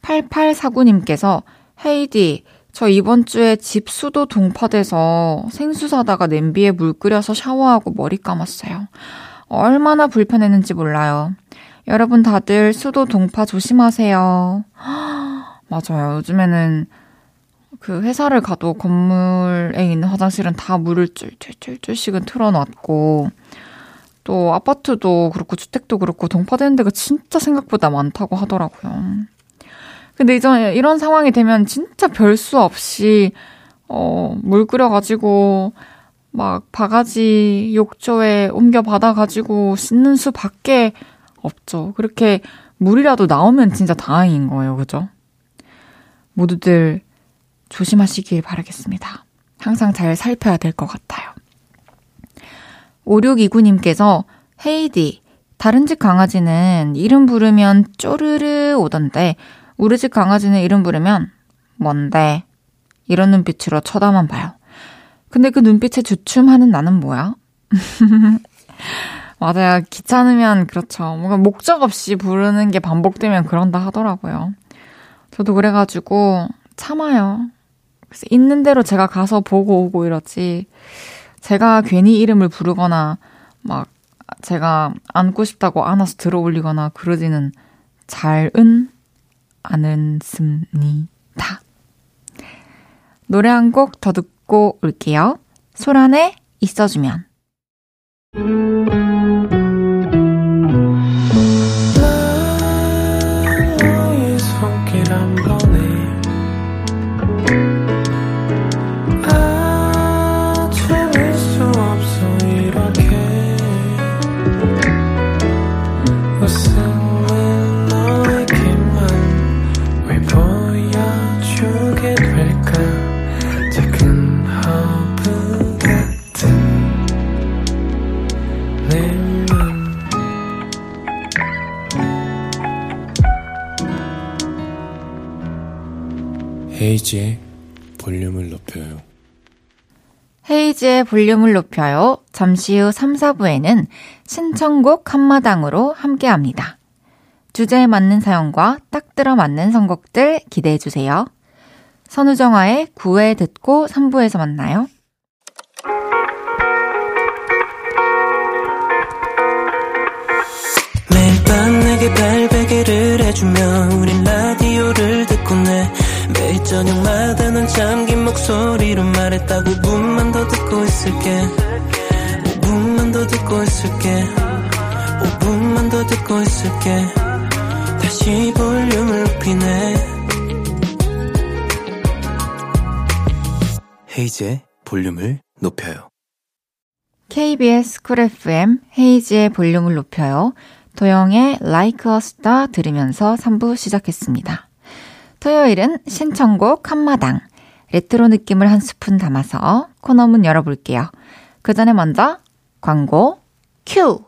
8849님께서 0.08 1.42
헤이디, 1.84 2.44
저 2.72 2.88
이번 2.88 3.24
주에 3.24 3.56
집 3.56 3.90
수도 3.90 4.26
동파돼서 4.26 5.46
생수 5.50 5.88
사다가 5.88 6.26
냄비에 6.26 6.70
물 6.70 6.92
끓여서 6.92 7.34
샤워하고 7.34 7.92
머리 7.92 8.16
감았어요. 8.16 8.88
얼마나 9.48 10.06
불편했는지 10.06 10.74
몰라요. 10.74 11.34
여러분 11.86 12.22
다들 12.22 12.72
수도 12.72 13.04
동파 13.04 13.44
조심하세요. 13.44 14.64
맞아요. 15.68 16.16
요즘에는 16.16 16.86
그 17.80 18.02
회사를 18.02 18.40
가도 18.40 18.74
건물에 18.74 19.90
있는 19.90 20.08
화장실은 20.08 20.54
다 20.54 20.78
물을 20.78 21.08
쫄쫄쫄쫄씩은 21.08 22.24
틀어놨고 22.24 23.30
또 24.24 24.54
아파트도 24.54 25.30
그렇고 25.32 25.56
주택도 25.56 25.98
그렇고 25.98 26.28
동파되는 26.28 26.76
데가 26.76 26.90
진짜 26.90 27.38
생각보다 27.38 27.88
많다고 27.88 28.36
하더라고요. 28.36 29.26
근데 30.18 30.34
이제 30.34 30.74
이런 30.74 30.98
상황이 30.98 31.30
되면 31.30 31.64
진짜 31.64 32.08
별수 32.08 32.58
없이 32.58 33.30
어, 33.86 34.36
물 34.42 34.66
끓여가지고 34.66 35.72
막 36.32 36.72
바가지 36.72 37.70
욕조에 37.76 38.48
옮겨 38.48 38.82
받아가지고 38.82 39.76
씻는 39.76 40.16
수밖에 40.16 40.92
없죠. 41.40 41.92
그렇게 41.96 42.40
물이라도 42.78 43.26
나오면 43.26 43.72
진짜 43.74 43.94
다행인 43.94 44.48
거예요. 44.48 44.74
그죠? 44.76 45.08
모두들 46.32 47.00
조심하시길 47.68 48.42
바라겠습니다. 48.42 49.24
항상 49.60 49.92
잘 49.92 50.16
살펴야 50.16 50.56
될 50.56 50.72
것 50.72 50.86
같아요. 50.86 51.30
5629님께서 53.06 54.24
헤이디, 54.66 55.22
다른 55.58 55.86
집 55.86 56.00
강아지는 56.00 56.94
이름 56.96 57.26
부르면 57.26 57.86
쪼르르 57.96 58.74
오던데 58.74 59.36
우리 59.78 59.96
집 59.96 60.12
강아지는 60.12 60.60
이름 60.60 60.82
부르면 60.82 61.30
뭔데? 61.76 62.44
이런 63.06 63.30
눈빛으로 63.30 63.80
쳐다만 63.80 64.28
봐요. 64.28 64.52
근데 65.30 65.50
그 65.50 65.60
눈빛에 65.60 66.02
주춤하는 66.02 66.70
나는 66.70 67.00
뭐야? 67.00 67.34
맞아요. 69.38 69.82
귀찮으면 69.88 70.66
그렇죠. 70.66 71.04
뭔가 71.16 71.36
목적 71.36 71.82
없이 71.82 72.16
부르는 72.16 72.70
게 72.70 72.80
반복되면 72.80 73.44
그런다 73.46 73.78
하더라고요. 73.78 74.52
저도 75.30 75.54
그래가지고 75.54 76.48
참아요. 76.76 77.46
그래서 78.08 78.26
있는 78.30 78.62
대로 78.62 78.82
제가 78.82 79.06
가서 79.06 79.40
보고 79.40 79.84
오고 79.84 80.06
이러지. 80.06 80.66
제가 81.40 81.82
괜히 81.82 82.18
이름을 82.18 82.48
부르거나 82.48 83.18
막 83.62 83.88
제가 84.42 84.92
안고 85.14 85.44
싶다고 85.44 85.84
안아서 85.84 86.16
들어 86.16 86.40
올리거나 86.40 86.90
그러지는 86.90 87.52
잘은 88.08 88.90
않습니다. 89.70 91.60
노래 93.26 93.48
한 93.48 93.70
곡 93.72 94.00
더 94.00 94.12
듣고 94.12 94.78
올게요. 94.82 95.38
소란에 95.74 96.34
있어주면. 96.60 97.26
헤이지의 140.88 141.04
볼륨을 141.04 141.52
높여요. 141.52 142.18
잠시 142.32 142.78
후 142.78 142.90
3, 142.90 143.14
4부에는 143.14 143.86
신청곡 144.26 145.12
한마당으로 145.12 145.92
함께 145.92 146.26
합니다. 146.26 146.78
주제에 147.52 147.86
맞는 147.86 148.20
사연과 148.20 148.78
딱 148.90 149.14
들어맞는 149.14 149.70
선곡들 149.70 150.40
기대해 150.50 150.78
주세요. 150.78 151.26
선우정아의 152.08 152.88
9회 152.94 153.36
듣고 153.36 153.86
3부에서 153.86 154.38
만나요. 154.38 154.86
매일 161.12 161.44
밤 161.44 161.80
내게 161.80 162.14
발베개를 162.14 163.20
해주며 163.24 163.60
우린 164.00 164.24
라디오를 164.24 165.26
듣고 165.26 165.54
내 165.54 166.07
매일 166.34 166.62
저녁마다 166.64 167.50
넌 167.50 167.66
잠긴 167.66 168.24
목소리로 168.24 169.02
말했다 169.04 169.62
5분만 169.62 170.32
더 170.32 170.46
듣고 170.46 170.84
있을게. 170.84 171.42
5분만 172.60 173.12
더 173.12 173.26
듣고 173.26 173.62
있을게. 173.62 174.24
5분만 175.22 175.90
더 175.90 176.06
듣고 176.06 176.40
있을게. 176.42 177.06
다시 178.00 178.52
볼륨을 178.54 179.24
높이네. 179.24 179.94
헤이즈의 184.16 184.62
볼륨을 184.84 185.40
높여요. 185.60 186.08
KBS 187.28 188.02
쿨 188.02 188.20
FM 188.20 188.80
헤이즈의 188.98 189.50
볼륨을 189.50 189.94
높여요. 189.94 190.54
도영의 190.96 191.58
Like 191.62 192.10
a 192.10 192.16
Star 192.16 192.72
들으면서 192.72 193.36
3부 193.36 193.76
시작했습니다. 193.76 194.67
토요일은 195.40 195.98
신청곡 196.06 196.90
한마당. 196.90 197.40
레트로 197.92 198.28
느낌을 198.28 198.70
한 198.70 198.80
스푼 198.80 199.16
담아서 199.16 199.88
코너 200.00 200.26
문 200.26 200.44
열어볼게요. 200.44 201.10
그 201.62 201.74
전에 201.74 201.92
먼저 201.92 202.38
광고 202.80 203.38
큐! 203.86 204.20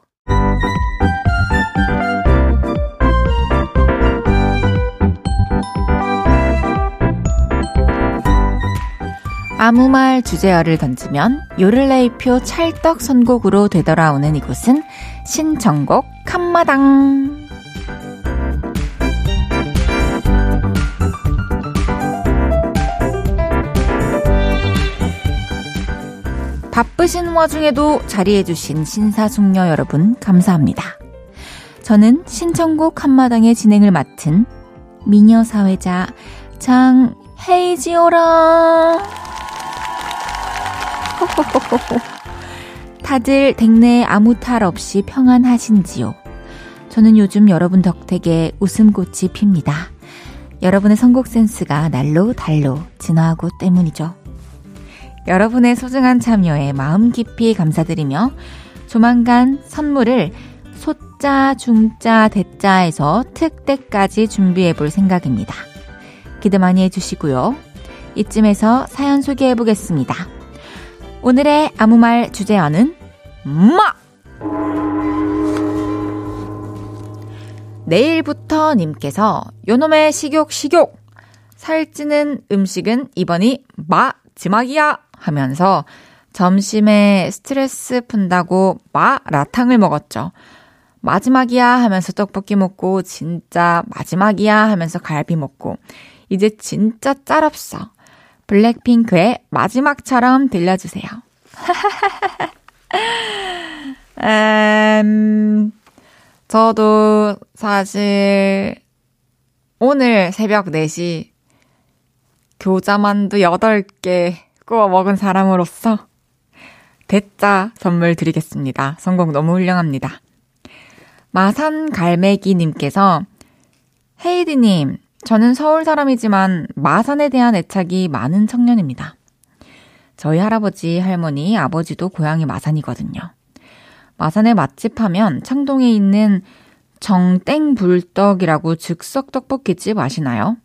아무 9.58 9.90
말 9.90 10.22
주제어를 10.22 10.78
던지면 10.78 11.42
요를레이표 11.60 12.44
찰떡 12.44 13.02
선곡으로 13.02 13.68
되돌아오는 13.68 14.34
이곳은 14.34 14.82
신청곡 15.26 16.06
한마당. 16.24 17.46
바쁘신 26.80 27.28
와중에도 27.34 28.00
자리해주신 28.06 28.86
신사숙녀 28.86 29.68
여러분, 29.68 30.16
감사합니다. 30.18 30.82
저는 31.82 32.24
신청곡 32.26 33.04
한마당의 33.04 33.54
진행을 33.54 33.90
맡은 33.90 34.46
미녀 35.04 35.44
사회자 35.44 36.06
장헤이지오라. 36.58 38.16
다들 43.04 43.52
댁내에 43.56 44.04
아무 44.04 44.40
탈 44.40 44.62
없이 44.62 45.02
평안하신지요? 45.04 46.14
저는 46.88 47.18
요즘 47.18 47.50
여러분 47.50 47.82
덕택에 47.82 48.52
웃음꽃이 48.58 49.32
핍니다. 49.34 49.74
여러분의 50.62 50.96
선곡 50.96 51.26
센스가 51.26 51.90
날로 51.90 52.32
달로 52.32 52.78
진화하고 52.98 53.50
때문이죠. 53.60 54.19
여러분의 55.26 55.76
소중한 55.76 56.20
참여에 56.20 56.72
마음 56.72 57.12
깊이 57.12 57.54
감사드리며 57.54 58.32
조만간 58.86 59.60
선물을 59.64 60.32
소자, 60.74 61.54
중자, 61.54 62.28
대자에서 62.28 63.24
특대까지 63.34 64.28
준비해 64.28 64.72
볼 64.72 64.90
생각입니다. 64.90 65.54
기대 66.40 66.58
많이 66.58 66.82
해주시고요. 66.84 67.54
이쯤에서 68.14 68.86
사연 68.88 69.22
소개해 69.22 69.54
보겠습니다. 69.54 70.14
오늘의 71.22 71.72
아무 71.76 71.98
말 71.98 72.32
주제어는 72.32 72.94
마! 73.44 73.94
내일부터 77.84 78.74
님께서 78.74 79.42
요놈의 79.68 80.12
식욕 80.12 80.52
식욕 80.52 80.96
살찌는 81.56 82.40
음식은 82.50 83.08
이번이 83.16 83.64
마지막이야 83.76 84.98
하면서 85.20 85.84
점심에 86.32 87.30
스트레스 87.30 88.00
푼다고 88.06 88.78
마라탕을 88.92 89.78
먹었죠. 89.78 90.32
마지막이야 91.00 91.66
하면서 91.66 92.12
떡볶이 92.12 92.56
먹고 92.56 93.02
진짜 93.02 93.82
마지막이야 93.86 94.56
하면서 94.56 94.98
갈비 94.98 95.36
먹고 95.36 95.76
이제 96.28 96.50
진짜 96.58 97.14
짤없어. 97.24 97.90
블랙핑크의 98.46 99.38
마지막처럼 99.50 100.48
들려주세요. 100.48 101.04
음, 104.22 105.72
저도 106.48 107.36
사실 107.54 108.76
오늘 109.78 110.32
새벽 110.32 110.66
4시 110.66 111.30
교자만두 112.58 113.38
8개 113.38 114.49
구워 114.70 114.88
먹은 114.88 115.16
사람으로서 115.16 116.06
대짜 117.08 117.72
선물 117.76 118.14
드리겠습니다. 118.14 118.98
성공 119.00 119.32
너무 119.32 119.54
훌륭합니다. 119.54 120.20
마산 121.32 121.90
갈매기님께서 121.90 123.24
헤이디님, 124.24 124.98
저는 125.24 125.54
서울 125.54 125.84
사람이지만 125.84 126.68
마산에 126.76 127.30
대한 127.30 127.56
애착이 127.56 128.06
많은 128.06 128.46
청년입니다. 128.46 129.16
저희 130.16 130.38
할아버지, 130.38 131.00
할머니, 131.00 131.58
아버지도 131.58 132.08
고향이 132.08 132.46
마산이거든요. 132.46 133.20
마산의 134.18 134.54
맛집 134.54 135.00
하면 135.00 135.42
창동에 135.42 135.90
있는 135.90 136.42
정땡불떡이라고 137.00 138.76
즉석 138.76 139.32
떡볶이집 139.32 139.98
아시나요? 139.98 140.58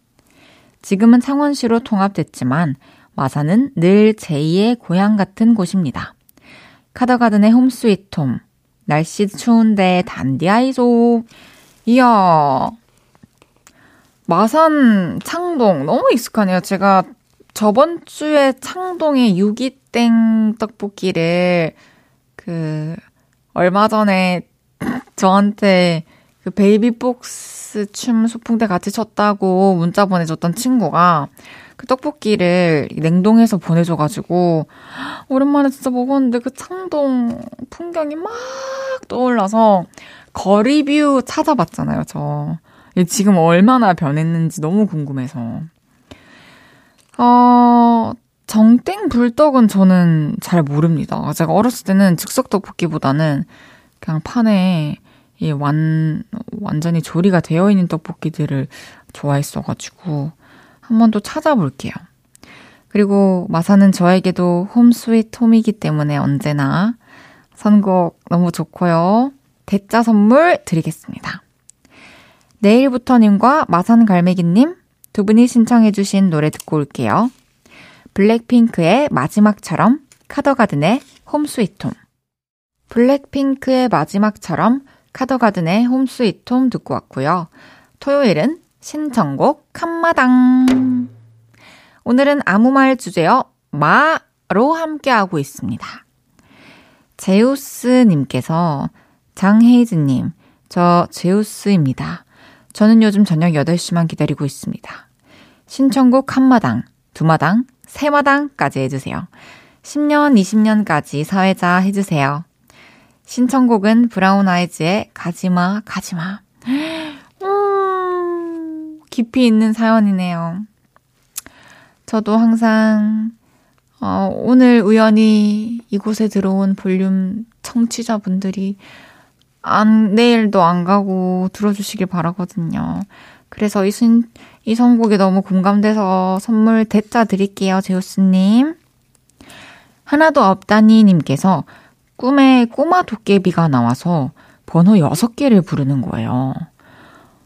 지금은 0.83 1.21
창원시로 1.21 1.79
통합됐지만 1.79 2.75
마산은 3.15 3.71
늘 3.75 4.13
제2의 4.13 4.80
고향 4.80 5.15
같은 5.15 5.56
곳입니다. 5.56 6.13
카더가든의 6.93 7.51
홈스위트홈, 7.51 8.39
날씨 8.86 9.28
추운데 9.28 10.04
단디아이소. 10.06 11.23
이야, 11.86 12.71
마산 14.28 15.19
창동 15.23 15.86
너무 15.86 16.10
익숙하네요. 16.12 16.60
제가 16.60 17.04
저번 17.54 18.01
주에 18.06 18.54
창동의 18.60 19.38
유기땡 19.38 20.56
떡볶이를 20.60 21.73
그 22.36 22.95
얼마 23.54 23.88
전에 23.88 24.47
저한테 25.15 26.04
그 26.43 26.49
베이비복스 26.49 27.91
춤 27.91 28.28
소풍 28.28 28.58
때 28.58 28.67
같이 28.67 28.91
췄다고 28.91 29.75
문자 29.75 30.06
보내줬던 30.06 30.56
친구가 30.56 31.30
그 31.86 31.88
떡볶이를 31.88 32.89
냉동해서 32.98 33.58
보내줘가지고 33.58 34.67
오랜만에 35.30 35.69
진짜 35.69 35.91
먹었는데 35.91 36.39
그 36.39 36.52
창동 36.52 37.41
풍경이 37.69 38.15
막 38.15 38.34
떠올라서 39.08 39.86
거리뷰 40.34 41.21
찾아봤잖아요, 41.26 42.04
저. 42.08 42.58
지금 43.08 43.38
얼마나 43.38 43.93
변했는지 43.93 44.62
너무 44.62 44.88
궁금해서. 44.88 45.62
어, 47.17 48.12
정땡 48.48 49.10
불떡은 49.10 49.67
저는 49.67 50.36
잘 50.41 50.63
모릅니다. 50.63 51.32
제가 51.34 51.54
어렸을 51.54 51.86
때는 51.86 52.17
즉석 52.17 52.50
떡볶이보다는 52.50 53.45
그냥 54.00 54.21
판에 54.24 54.98
이 55.39 55.52
완, 55.52 56.24
완전히 56.60 57.02
조리가 57.02 57.41
되어 57.41 57.69
있는 57.69 57.88
떡볶이들을 57.88 58.67
좋아했어가지고 59.13 60.32
한 60.88 61.00
번 61.00 61.12
더 61.12 61.19
찾아볼게요. 61.19 61.93
그리고 62.88 63.48
마산은 63.49 63.91
저에게도 63.91 64.69
home 64.73 64.91
sweet 64.91 65.29
home이기 65.39 65.73
때문에 65.74 66.17
언제나 66.17 66.95
선곡 67.56 68.19
너무 68.30 68.52
좋고요. 68.52 69.32
대짜 69.65 70.04
선물 70.04 70.60
드리겠습니다. 70.65 71.41
내일부터님과 72.60 73.65
마산 73.67 74.06
갈매기님 74.06 74.76
두 75.13 75.26
분이 75.26 75.48
신청해주신 75.48 76.30
노래 76.30 76.50
듣고 76.50 76.78
올게요. 76.78 77.30
블랙핑크의 78.13 79.10
마지막처럼 79.12 80.00
카더가든의 80.28 81.02
홈 81.32 81.45
스위트 81.45 81.88
홈 81.88 81.93
블랙핑크의 82.89 83.89
마지막처럼 83.89 84.82
카더가든의 85.13 85.86
홈 85.86 86.06
스위트 86.06 86.54
홈 86.54 86.69
듣고 86.69 86.93
왔고요. 86.93 87.48
토요일은 88.00 88.60
신청곡 88.86 89.74
칸마당 89.74 91.10
오늘은 92.04 92.41
아무 92.45 92.69
말 92.69 92.95
주제요 92.98 93.45
마로 93.71 94.76
함께하고 94.76 95.39
있습니다. 95.39 96.06
제우스님께서 97.17 98.91
장혜이즈님 99.34 100.34
저 100.69 101.08
제우스입니다. 101.10 102.26
저는 102.74 103.02
요즘 103.02 103.26
저녁 103.26 103.54
8시만 103.54 104.08
기다리고 104.08 104.45
있습니다. 104.45 105.10
신청곡 105.65 106.38
한마당, 106.38 106.84
두마당, 107.15 107.63
세마당까지 107.88 108.82
해주세요. 108.82 109.28
10년, 109.82 110.39
20년까지 110.39 111.24
사회자 111.24 111.78
해주세요. 111.78 112.43
신청곡은 113.26 114.10
브라운 114.10 114.48
아이즈의 114.48 115.10
가지마, 115.15 115.82
가지마. 115.86 116.41
음, 119.15 119.25
깊이 119.25 119.47
있는 119.47 119.71
사연이네요. 119.71 120.62
저도 122.06 122.38
항상, 122.38 123.32
어, 124.01 124.30
오늘 124.32 124.82
우연히 124.82 125.80
이곳에 125.89 126.28
들어온 126.28 126.75
볼륨 126.75 127.45
청취자분들이 127.63 128.78
안, 129.62 130.13
내일도 130.13 130.62
안 130.62 130.84
가고 130.84 131.49
들어주시길 131.54 132.08
바라거든요. 132.08 132.99
그래서 133.49 133.86
이, 133.86 133.91
신, 133.91 134.23
이 134.65 134.75
선곡이 134.75 135.17
너무 135.17 135.41
공감돼서 135.41 136.39
선물 136.39 136.86
대짜 136.86 137.23
드릴게요, 137.23 137.80
제우스님. 137.82 138.75
하나도 140.04 140.43
없다니님께서 140.43 141.63
꿈에 142.17 142.65
꼬마 142.65 143.01
도깨비가 143.01 143.69
나와서 143.69 144.32
번호 144.65 144.93
6개를 144.93 145.65
부르는 145.65 146.01
거예요. 146.01 146.54